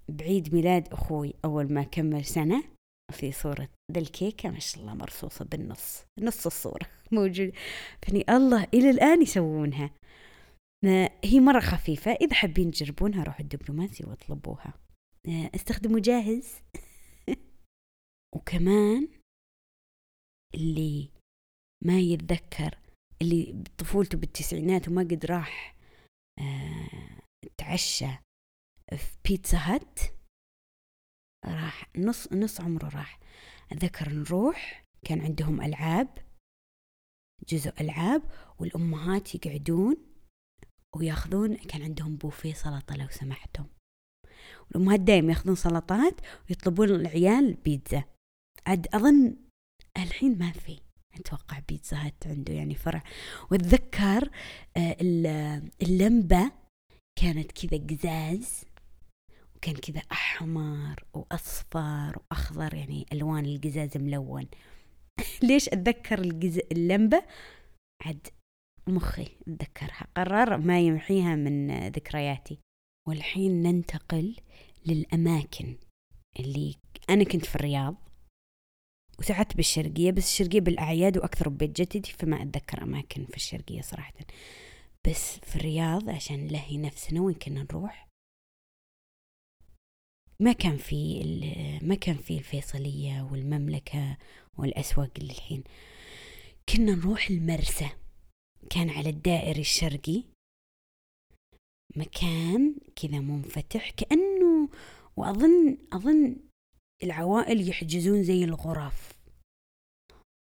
بعيد 0.08 0.54
ميلاد 0.54 0.92
أخوي 0.92 1.34
أول 1.44 1.72
ما 1.72 1.82
كمل 1.82 2.24
سنة 2.24 2.64
في 3.12 3.32
صورة 3.32 3.68
ذا 3.92 4.00
الكيكة. 4.00 4.50
ما 4.50 4.58
شاء 4.58 4.82
الله 4.82 4.94
مرصوصة 4.94 5.44
بالنص 5.44 6.04
نص 6.20 6.46
الصورة 6.46 6.86
موجود 7.12 7.52
فني 8.02 8.24
الله 8.28 8.66
إلى 8.74 8.90
الآن 8.90 9.22
يسوونها. 9.22 9.90
هي 11.24 11.40
مرة 11.40 11.60
خفيفة 11.60 12.12
إذا 12.12 12.34
حابين 12.34 12.70
تجربونها 12.70 13.24
روحوا 13.24 13.40
الدبلوماسي 13.40 14.04
واطلبوها. 14.04 14.74
استخدموا 15.28 16.00
جاهز؟ 16.00 16.54
وكمان 18.36 19.08
اللي 20.54 21.10
ما 21.84 21.98
يتذكر 21.98 22.78
اللي 23.22 23.52
بطفولته 23.52 24.18
بالتسعينات 24.18 24.88
وما 24.88 25.02
قد 25.02 25.26
راح 25.26 25.76
آه 26.38 27.20
تعشى 27.58 28.08
في 28.96 29.16
بيتزا 29.24 29.58
هات 29.58 30.00
راح 31.44 31.90
نص 31.96 32.32
نص 32.32 32.60
عمره 32.60 32.88
راح. 32.88 33.20
أتذكر 33.72 34.12
نروح 34.12 34.84
كان 35.04 35.20
عندهم 35.20 35.62
ألعاب 35.62 36.18
جزء 37.48 37.80
ألعاب 37.80 38.22
والأمهات 38.58 39.34
يقعدون 39.34 39.96
وياخذون 40.96 41.56
كان 41.56 41.82
عندهم 41.82 42.16
بوفيه 42.16 42.54
سلطة 42.54 42.96
لو 42.96 43.08
سمحتم. 43.08 43.66
والأمهات 44.66 45.00
دايم 45.00 45.30
ياخذون 45.30 45.54
سلطات 45.54 46.20
ويطلبون 46.48 46.88
العيال 46.90 47.54
بيتزا. 47.54 48.04
عاد 48.66 48.86
أظن 48.94 49.36
الحين 49.96 50.38
ما 50.38 50.52
في. 50.52 50.78
أتوقع 51.14 51.58
بيتزا 51.68 52.06
هات 52.06 52.26
عنده 52.26 52.52
يعني 52.54 52.74
فرع. 52.74 53.02
وأتذكر 53.50 54.30
آه، 54.76 54.96
اللمبة 55.82 56.52
كانت 57.18 57.52
كذا 57.52 57.86
قزاز 57.86 58.64
وكان 59.56 59.74
كذا 59.74 60.02
أحمر 60.12 61.04
وأصفر 61.14 62.18
وأخضر 62.18 62.74
يعني 62.74 63.06
ألوان 63.12 63.44
القزاز 63.44 63.96
ملون. 63.96 64.46
ليش 65.42 65.68
أتذكر. 65.68 66.20
اللمبة؟ 66.72 67.22
عد 68.04 68.26
مخي 68.86 69.28
أتذكرها. 69.48 70.06
قرر 70.16 70.56
ما 70.56 70.80
يمحيها 70.80 71.34
من 71.34 71.88
ذكرياتي. 71.88 72.58
والحين 73.08 73.62
ننتقل 73.62 74.36
للأماكن 74.86 75.76
اللي 76.40 76.74
أنا 77.10 77.24
كنت 77.24 77.44
في 77.44 77.54
الرياض. 77.54 78.05
وساعات 79.18 79.56
بالشرقية 79.56 80.10
بس 80.10 80.24
الشرقية 80.24 80.60
بالأعياد 80.60 81.18
وأكثر 81.18 81.48
ببيت 81.48 81.80
جدتي 81.80 82.12
فما 82.12 82.42
أتذكر 82.42 82.82
أماكن 82.82 83.24
في 83.24 83.36
الشرقية 83.36 83.80
صراحة. 83.80 84.14
بس 85.08 85.38
في 85.38 85.56
الرياض 85.56 86.10
عشان 86.10 86.46
نلهي 86.46 86.78
نفسنا 86.78 87.20
وين 87.20 87.34
كنا 87.34 87.62
نروح 87.62 88.06
ما 90.40 90.52
كان 90.52 90.76
في 90.76 91.22
ما 91.82 91.94
كان 91.94 92.16
في 92.16 92.38
الفيصلية 92.38 93.28
والمملكة 93.32 94.16
والأسواق 94.58 95.10
اللي 95.18 95.32
الحين. 95.32 95.64
كنا 96.68 96.94
نروح 96.94 97.30
المرسى 97.30 97.88
كان 98.70 98.90
على 98.90 99.10
الدائري 99.10 99.60
الشرقي. 99.60 100.24
مكان 101.96 102.74
كذا 102.96 103.20
منفتح 103.20 103.90
كأنه 103.90 104.68
وأظن 105.16 105.78
أظن 105.92 106.36
العوائل 107.02 107.68
يحجزون 107.68 108.22
زي 108.22 108.44
الغرف. 108.44 109.12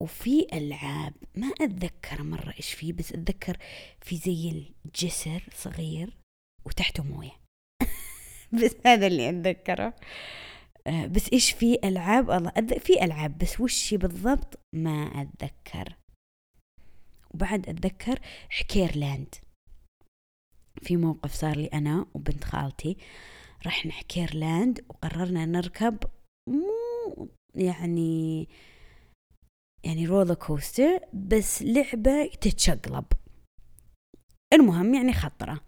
وفي 0.01 0.47
ألعاب 0.53 1.13
ما 1.35 1.47
أتذكر 1.47 2.23
مرة 2.23 2.53
إيش 2.57 2.73
فيه 2.73 2.93
بس 2.93 3.11
أتذكر 3.13 3.57
في 4.01 4.17
زي 4.17 4.71
الجسر 4.85 5.43
صغير 5.53 6.17
وتحته 6.65 7.03
موية. 7.03 7.41
بس 8.63 8.75
هذا 8.85 9.07
اللي 9.07 9.29
أتذكره. 9.29 9.93
آه، 10.87 11.05
بس 11.05 11.29
إيش 11.33 11.51
في 11.51 11.79
ألعاب؟ 11.83 12.31
الله 12.31 12.51
في 12.79 13.03
ألعاب 13.03 13.37
بس 13.37 13.59
وش 13.61 13.93
بالضبط؟ 13.93 14.59
ما 14.73 15.21
أتذكر. 15.21 15.95
وبعد 17.33 17.69
أتذكر 17.69 18.19
حكير 18.49 18.97
لاند 18.97 19.35
في 20.81 20.97
موقف 20.97 21.33
صار 21.33 21.57
لي 21.57 21.67
أنا 21.67 22.05
وبنت 22.13 22.43
خالتي. 22.43 22.97
رحنا 23.65 23.91
حكير 23.91 24.35
لاند 24.35 24.85
وقررنا 24.89 25.45
نركب 25.45 25.97
مو 26.47 27.29
يعني 27.55 28.47
يعني 29.83 30.05
roller 30.05 30.33
coaster 30.33 30.99
بس 31.13 31.61
لعبة 31.63 32.25
تتشقلب. 32.41 33.05
المهم 34.53 34.93
يعني 34.93 35.13
خطرة. 35.13 35.61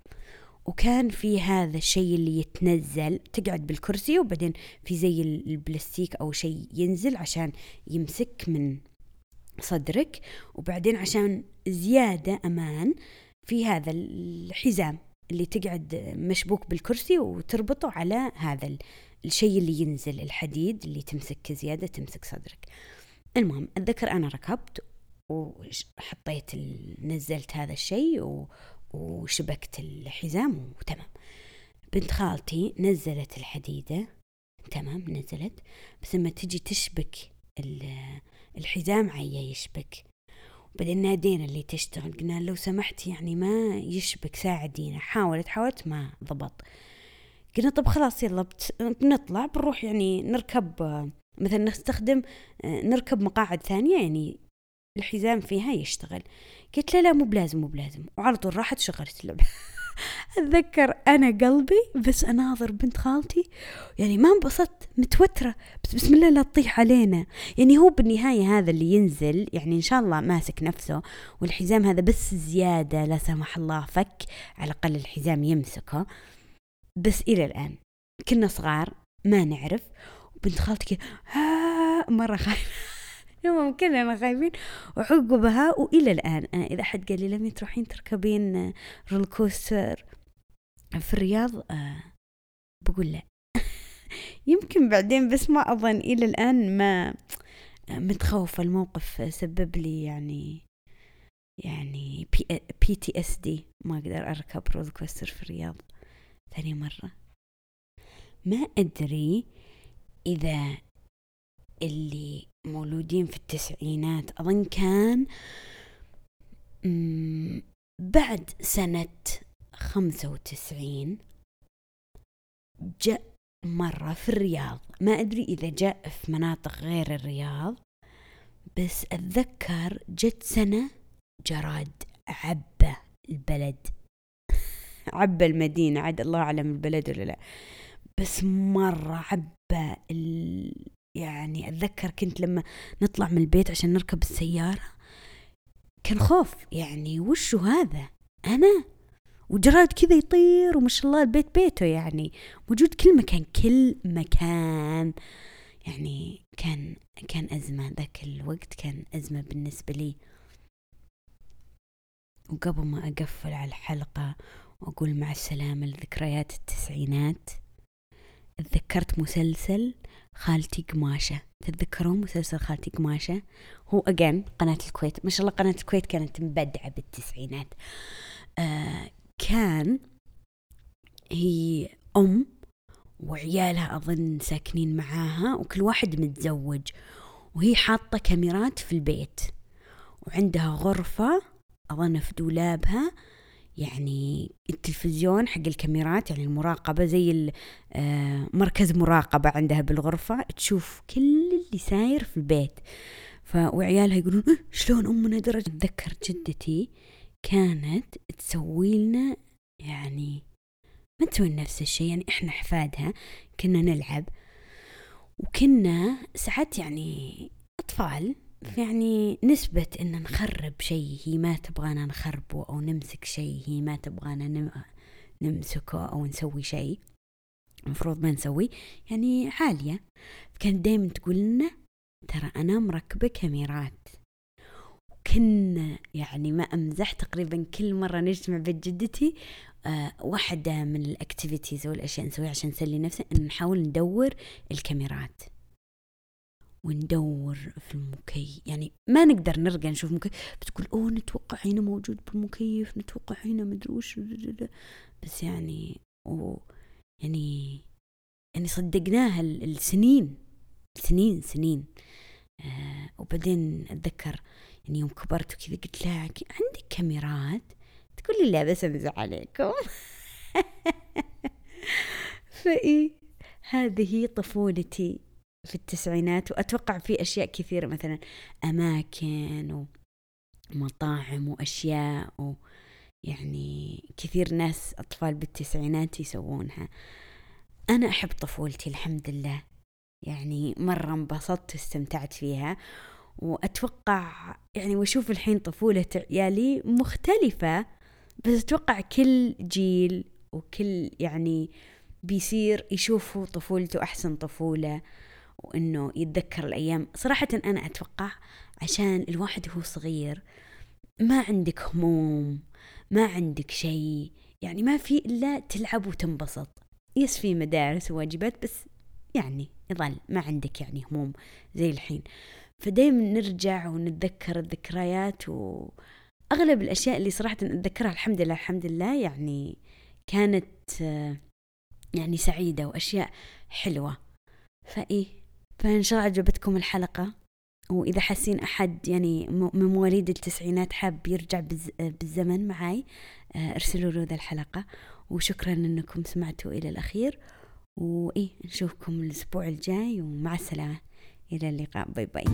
وكان 0.65 1.09
في 1.09 1.41
هذا 1.41 1.77
الشيء 1.77 2.15
اللي 2.15 2.39
يتنزل 2.39 3.19
تقعد 3.19 3.67
بالكرسي 3.67 4.19
وبعدين 4.19 4.53
في 4.83 4.97
زي 4.97 5.21
البلاستيك 5.21 6.15
أو 6.15 6.31
شيء 6.31 6.67
ينزل 6.73 7.15
عشان 7.17 7.51
يمسك 7.87 8.45
من 8.47 8.77
صدرك 9.61 10.21
وبعدين 10.55 10.95
عشان 10.95 11.43
زيادة 11.67 12.39
أمان 12.45 12.95
في 13.45 13.65
هذا 13.65 13.91
الحزام 13.91 14.97
اللي 15.31 15.45
تقعد 15.45 16.13
مشبوك 16.17 16.69
بالكرسي 16.69 17.19
وتربطه 17.19 17.91
على 17.91 18.31
هذا 18.35 18.77
الشيء 19.27 19.57
اللي 19.57 19.81
ينزل 19.81 20.19
الحديد 20.19 20.83
اللي 20.83 21.01
تمسك 21.01 21.51
زيادة 21.51 21.87
تمسك 21.87 22.25
صدرك. 22.25 22.67
المهم 23.37 23.67
أتذكر 23.77 24.11
أنا 24.11 24.27
ركبت 24.27 24.83
وحطيت 25.29 26.51
نزلت 26.99 27.55
هذا 27.55 27.73
الشيء 27.73 28.45
وشبكت 28.93 29.79
الحزام 29.79 30.73
وتمام. 30.79 31.07
بنت 31.93 32.11
خالتي 32.11 32.73
نزلت 32.79 33.37
الحديدة 33.37 34.07
تمام 34.71 35.05
نزلت. 35.07 35.59
بس 36.01 36.15
لما 36.15 36.29
تجي 36.29 36.59
تشبك 36.59 37.15
الحزام 38.57 39.09
عيا 39.09 39.41
يشبك. 39.41 40.03
بعدين 40.75 41.01
نادينا 41.01 41.45
اللي 41.45 41.63
تشتغل 41.63 42.13
قلنا 42.13 42.39
لو 42.39 42.55
سمحت 42.55 43.07
يعني 43.07 43.35
ما 43.35 43.77
يشبك 43.77 44.35
ساعدينا. 44.35 44.99
حاولت 44.99 45.47
حاولت 45.47 45.87
ما 45.87 46.13
ضبط. 46.23 46.61
قلنا 47.57 47.69
طب 47.69 47.87
خلاص 47.87 48.23
يلا 48.23 48.45
بنطلع 48.79 49.45
بنروح 49.45 49.83
يعني 49.83 50.23
نركب 50.23 50.73
مثلا 51.37 51.57
نستخدم 51.57 52.21
نركب 52.65 53.21
مقاعد 53.21 53.63
ثانية 53.63 54.01
يعني 54.01 54.39
الحزام 54.97 55.39
فيها 55.39 55.71
يشتغل. 55.71 56.23
قلت 56.77 56.93
له 56.93 57.01
لا 57.01 57.13
مو 57.13 57.25
بلازم 57.25 57.61
مو 57.61 57.67
بلازم. 57.67 58.05
وعلى 58.17 58.37
طول 58.37 58.57
راحت 58.57 58.79
شغلت 58.79 59.21
اللعبة. 59.21 59.45
أتذكر 60.37 60.93
أنا 61.07 61.27
قلبي 61.27 61.81
بس 62.07 62.23
أناظر 62.23 62.71
بنت 62.71 62.97
خالتي 62.97 63.49
يعني 63.97 64.17
ما 64.17 64.29
انبسطت 64.29 64.89
متوترة. 64.97 65.55
بس 65.83 65.95
بسم 65.95 66.13
الله 66.13 66.29
لا 66.29 66.41
تطيح 66.41 66.79
علينا. 66.79 67.25
يعني 67.57 67.77
هو 67.77 67.89
بالنهاية 67.89 68.57
هذا 68.57 68.71
اللي 68.71 68.91
ينزل 68.91 69.47
يعني 69.53 69.75
إن 69.75 69.81
شاء 69.81 69.99
الله 69.99 70.21
ماسك 70.21 70.63
نفسه 70.63 71.01
والحزام 71.41 71.85
هذا 71.85 72.01
بس 72.01 72.35
زيادة 72.35 73.05
لا 73.05 73.17
سمح 73.17 73.57
الله 73.57 73.85
فك 73.85 74.23
على 74.57 74.71
الأقل 74.71 74.95
الحزام 74.95 75.43
يمسكه. 75.43 76.05
بس 76.97 77.21
إلى 77.21 77.45
الآن. 77.45 77.77
كنا 78.27 78.47
صغار 78.47 78.93
ما 79.25 79.45
نعرف. 79.45 79.83
وبنت 80.35 80.59
خالتي 80.59 80.95
كذا 80.95 82.05
مرة 82.09 82.35
خايفة. 82.35 82.71
المهم 83.45 83.73
كلنا 83.73 84.17
خايفين 84.17 84.51
وعقبها 84.97 85.79
وإلى 85.79 86.11
الآن. 86.11 86.47
أنا 86.53 86.65
إذا 86.65 86.83
حد 86.83 87.09
قال 87.09 87.19
لي 87.19 87.27
لم 87.27 87.49
تروحين 87.49 87.87
تركبين 87.87 88.73
roller 89.11 89.25
coaster 89.25 90.05
في 90.99 91.13
الرياض 91.13 91.71
آه 91.71 92.03
بقول 92.85 93.11
لا. 93.11 93.21
يمكن 94.47 94.89
بعدين 94.89 95.29
بس 95.29 95.49
ما 95.49 95.71
أظن. 95.71 95.95
إلى 95.97 96.25
الآن 96.25 96.77
ما 96.77 97.13
متخوفة. 97.89 98.63
الموقف 98.63 99.33
سبب 99.33 99.77
لي 99.77 100.03
يعني 100.03 100.61
يعني 101.63 102.27
بي, 102.33 102.61
PTSD 102.87 103.65
ما 103.85 103.97
أقدر 103.97 104.29
أركب 104.29 104.63
roller 104.75 104.89
coaster 104.89 105.27
في 105.27 105.43
الرياض. 105.43 105.75
ثاني 106.55 106.73
مرة. 106.73 107.11
ما 108.45 108.67
أدري 108.77 109.45
إذا 110.27 110.77
اللي 111.81 112.47
مولودين 112.67 113.25
في 113.25 113.35
التسعينات 113.37 114.31
أظن 114.39 114.65
كان 114.65 115.27
بعد 118.01 118.49
سنة 118.61 119.17
خمسة 119.73 120.31
وتسعين 120.31 121.17
جاء 123.01 123.35
مرة 123.65 124.13
في 124.13 124.29
الرياض. 124.29 124.79
ما 125.01 125.11
أدري 125.11 125.43
إذا 125.43 125.69
جاء 125.69 126.09
في 126.09 126.31
مناطق 126.31 126.79
غير 126.79 127.15
الرياض 127.15 127.75
بس 128.77 129.05
أتذكر 129.11 130.03
جت 130.09 130.43
سنة 130.43 130.91
جراد 131.45 132.03
عبى 132.27 132.95
البلد. 133.29 133.87
عبى 135.13 135.45
المدينة 135.45 135.99
عاد 135.99 136.21
الله 136.21 136.39
أعلم 136.39 136.71
البلد 136.71 137.09
ولا 137.09 137.23
لا. 137.23 137.39
بس 138.21 138.43
مرة 138.43 139.25
عبى 139.31 139.95
يعني 141.17 141.69
أتذكر 141.69 142.11
كنت 142.11 142.39
لما 142.41 142.63
نطلع 143.01 143.27
من 143.27 143.37
البيت 143.37 143.71
عشان 143.71 143.93
نركب 143.93 144.21
السيارة 144.21 144.97
كان 146.03 146.19
خوف 146.19 146.55
يعني 146.71 147.19
وشو 147.19 147.57
هذا؟ 147.57 148.09
أنا؟ 148.45 148.83
وجراد 149.49 149.93
كذا 149.93 150.15
يطير 150.15 150.77
وما 150.77 150.89
شاء 150.89 151.05
الله 151.05 151.21
البيت 151.21 151.55
بيته 151.55 151.85
يعني. 151.85 152.31
موجود 152.69 152.93
كل 152.93 153.17
مكان 153.17 153.45
كل 153.63 153.95
مكان. 154.05 155.13
يعني 155.87 156.41
كان 156.57 156.95
كان 157.27 157.47
أزمة 157.51 157.87
ذاك 157.87 158.23
الوقت 158.23 158.73
كان 158.73 159.03
أزمة 159.15 159.41
بالنسبة 159.41 159.93
لي. 159.93 160.15
وقبل 162.49 162.85
ما 162.85 163.07
أقفل 163.07 163.53
على 163.53 163.67
الحلقة 163.67 164.35
وأقول 164.81 165.15
مع 165.15 165.31
السلامة 165.31 165.85
لذكريات 165.85 166.51
التسعينات. 166.51 167.49
تذكرت 168.57 169.19
مسلسل 169.19 169.95
خالتي 170.35 170.81
قماشة. 170.81 171.41
تتذكرون 171.65 172.21
مسلسل 172.21 172.59
خالتي 172.59 172.89
قماشة؟ 172.89 173.41
هو 173.87 173.99
أجان 173.99 174.43
قناة 174.59 174.77
الكويت. 174.87 175.25
ما 175.25 175.31
شاء 175.31 175.41
الله 175.41 175.51
قناة 175.51 175.75
الكويت 175.79 176.05
كانت 176.05 176.41
مبدعة 176.41 176.89
بالتسعينات. 176.89 177.67
آه 178.59 179.11
كان 179.37 179.99
هي 181.31 181.89
أم 182.17 182.45
وعيالها 183.19 183.95
أظن 183.95 184.39
ساكنين 184.41 184.95
معاها 184.95 185.55
وكل 185.55 185.81
واحد 185.81 186.19
متزوج. 186.21 186.81
وهي 187.55 187.75
حاطة 187.75 188.17
كاميرات 188.17 188.79
في 188.79 188.93
البيت. 188.93 189.39
وعندها 190.21 190.67
غرفة 190.67 191.41
أظن 191.91 192.19
في 192.19 192.33
دولابها 192.33 193.11
يعني 193.77 194.51
التلفزيون 194.69 195.47
حق 195.47 195.61
الكاميرات 195.67 196.29
يعني 196.29 196.43
المراقبة 196.43 197.05
زي 197.05 197.51
آه، 197.93 198.49
مركز 198.53 198.91
مراقبة 198.97 199.49
عندها 199.49 199.81
بالغرفة 199.81 200.41
تشوف 200.41 201.01
كل 201.15 201.51
اللي 201.51 201.79
ساير 201.79 202.23
في 202.23 202.37
البيت. 202.37 202.79
وعيالها 203.55 204.17
يقولون 204.17 204.43
إيه 204.47 204.65
شلون 204.71 205.05
أمنا 205.05 205.39
درجة 205.39 205.69
أتذكر 205.69 206.13
جدتي 206.29 206.89
كانت 207.43 208.15
تسوي 208.37 208.97
لنا 208.97 209.37
يعني 209.79 210.43
ما 211.21 211.27
تسوي 211.27 211.49
نفس 211.49 211.81
الشيء 211.81 212.09
يعني 212.09 212.25
إحنا 212.29 212.49
أحفادها 212.49 213.13
كنا 213.59 213.81
نلعب. 213.81 214.29
وكنا 215.39 216.17
ساعات 216.35 216.79
يعني 216.79 217.51
أطفال 217.79 218.35
يعني 218.77 219.39
نسبة 219.43 219.87
إن 220.01 220.21
نخرب 220.21 220.73
شيء 220.79 221.19
هي 221.25 221.37
ما 221.37 221.55
تبغانا 221.55 222.05
نخربه 222.05 222.65
أو 222.69 222.81
نمسك 222.81 223.25
شيء 223.25 223.63
هي 223.65 223.81
ما 223.81 223.95
تبغانا 223.95 224.71
نمسكه 225.41 226.05
أو 226.05 226.25
نسوي 226.25 226.63
شيء. 226.63 226.99
المفروض 227.85 228.21
ما 228.21 228.31
نسوي. 228.31 228.69
يعني 229.11 229.49
عالية. 229.49 230.03
كانت 230.59 230.85
دايما 230.85 231.07
تقول 231.07 231.35
لنا 231.35 231.71
ترى 232.27 232.51
أنا 232.55 232.79
مركبة 232.79 233.27
كاميرات. 233.27 234.07
وكنا 235.11 235.99
يعني 236.13 236.51
ما 236.51 236.63
أمزح 236.63 237.11
تقريبا 237.11 237.65
كل 237.77 237.93
مرة 237.93 238.19
نجتمع 238.19 238.57
بيت 238.57 238.87
جدتي 238.87 239.35
آه 239.85 240.13
واحدة 240.21 240.83
من 240.83 241.05
الأكتيفيتيز 241.05 241.87
أو 241.87 241.93
الأشياء 241.93 242.27
نسويها 242.27 242.49
عشان 242.49 242.69
نسلي 242.69 242.99
نفسنا 242.99 243.27
إن 243.31 243.45
نحاول 243.45 243.79
ندور 243.79 244.29
الكاميرات. 244.71 245.41
وندور 246.83 247.55
في 247.55 247.95
المكيف. 247.95 248.61
يعني 248.65 248.93
ما 249.09 249.25
نقدر 249.25 249.59
نرقى 249.59 249.91
نشوف 249.91 250.11
مكيف. 250.11 250.55
بتقول 250.61 250.87
أوه 250.93 251.11
نتوقع 251.11 251.57
هنا 251.65 251.81
موجود 251.81 252.19
بالمكيف 252.27 252.97
نتوقع 252.97 253.35
هنا 253.45 253.63
مدري 253.63 253.93
وش 253.93 254.19
بس 255.23 255.43
يعني 255.43 256.01
و 256.27 256.57
يعني 257.23 257.81
يعني 258.55 258.67
صدقناها 258.67 259.41
السنين 259.41 260.37
سنين 260.97 261.41
سنين. 261.41 261.85
آه 262.65 263.09
وبعدين 263.17 263.85
أتذكر 263.89 264.41
يعني 264.85 264.99
يوم 264.99 265.09
كبرت 265.09 265.53
وكذا 265.53 265.75
قلت 265.75 266.05
لها 266.05 266.21
عندك 266.21 266.85
كاميرات؟ 266.89 267.73
تقول 268.17 268.37
لي 268.45 268.51
لا 268.51 268.63
بس 268.63 268.83
امزح 268.83 269.19
عليكم. 269.19 269.71
فإيه 272.63 273.11
هذه 273.69 274.25
طفولتي. 274.25 275.26
في 275.67 275.75
التسعينات 275.75 276.51
وأتوقع 276.51 276.97
في 276.97 277.21
أشياء 277.21 277.45
كثيرة 277.45 277.87
مثلا 277.87 278.19
أماكن 278.63 279.85
ومطاعم 280.75 281.47
وأشياء 281.47 282.33
و 282.37 282.53
يعني 283.23 284.03
كثير 284.17 284.53
ناس 284.53 284.95
أطفال 284.99 285.33
بالتسعينات 285.33 286.19
يسوونها. 286.19 286.89
أنا 287.89 288.07
أحب 288.07 288.29
طفولتي 288.29 288.89
الحمد 288.89 289.29
لله. 289.29 289.63
يعني 290.25 290.75
مرة 290.77 291.13
انبسطت 291.13 291.71
واستمتعت 291.73 292.33
فيها. 292.33 292.77
وأتوقع 293.39 294.55
يعني 294.75 294.95
وأشوف 294.95 295.31
الحين 295.31 295.59
طفولة 295.59 296.05
عيالي 296.15 296.81
مختلفة 296.85 297.85
بس 298.45 298.63
أتوقع 298.63 299.01
كل 299.01 299.55
جيل 299.61 300.23
وكل 300.53 301.11
يعني 301.19 301.71
بيصير 302.23 302.85
يشوفوا 302.91 303.45
طفولته 303.45 304.03
أحسن 304.03 304.35
طفولة. 304.35 305.01
وإنه 305.63 306.11
يتذكر 306.15 306.65
الأيام. 306.67 307.07
صراحة 307.15 307.47
أنا 307.65 307.85
أتوقع 307.85 308.31
عشان 308.81 309.25
الواحد 309.29 309.69
هو 309.69 309.81
صغير 309.81 310.43
ما 311.21 311.41
عندك 311.47 311.81
هموم 311.81 312.59
ما 313.11 313.25
عندك 313.25 313.71
شيء 313.71 314.31
يعني 314.61 314.83
ما 314.83 314.97
في 314.97 315.17
إلا 315.17 315.59
تلعب 315.59 316.07
وتنبسط. 316.07 316.69
يس 317.15 317.37
في 317.37 317.55
مدارس 317.55 318.11
وواجبات 318.11 318.63
بس 318.63 318.85
يعني 319.35 319.67
يظل 319.91 320.15
ما 320.29 320.39
عندك 320.39 320.81
يعني 320.81 321.05
هموم 321.11 321.33
زي 321.75 321.89
الحين. 321.89 322.23
فدايما 322.79 323.23
نرجع 323.23 323.87
ونتذكر 323.87 324.59
الذكريات 324.59 325.49
وأغلب 325.49 326.81
الأشياء 326.81 327.17
اللي 327.17 327.29
صراحة 327.29 327.57
أتذكرها 327.61 328.11
الحمد 328.11 328.41
لله 328.41 328.53
الحمد 328.53 328.85
لله 328.85 329.21
يعني 329.21 329.77
كانت 330.27 331.01
يعني 332.13 332.37
سعيدة 332.37 332.87
وأشياء 332.87 333.31
حلوة. 333.69 334.17
فإيه 334.85 335.27
فإن 335.79 336.03
شاء 336.03 336.19
الله 336.19 336.31
عجبتكم 336.31 336.77
الحلقة. 336.77 337.33
وإذا 337.89 338.19
حاسين 338.19 338.59
أحد 338.59 339.07
يعني 339.07 339.47
من 339.73 339.85
مواليد 339.85 340.29
التسعينات 340.29 340.93
حاب 340.93 341.27
يرجع 341.27 341.63
بالزمن 341.99 342.67
معاي 342.67 343.05
آه، 343.55 343.71
أرسلوا 343.71 344.11
له 344.11 344.23
ذا 344.23 344.35
الحلقة. 344.35 344.85
وشكرا 345.29 345.73
أنكم 345.73 346.23
سمعتوا 346.23 346.71
إلى 346.71 346.89
الأخير. 346.89 347.39
وإيه 347.97 348.49
نشوفكم 348.65 349.21
الأسبوع 349.21 349.67
الجاي 349.67 350.21
ومع 350.21 350.53
السلامة. 350.53 350.99
إلى 351.51 351.69
اللقاء. 351.69 352.09
bye 352.09 352.25
bye. 352.25 352.45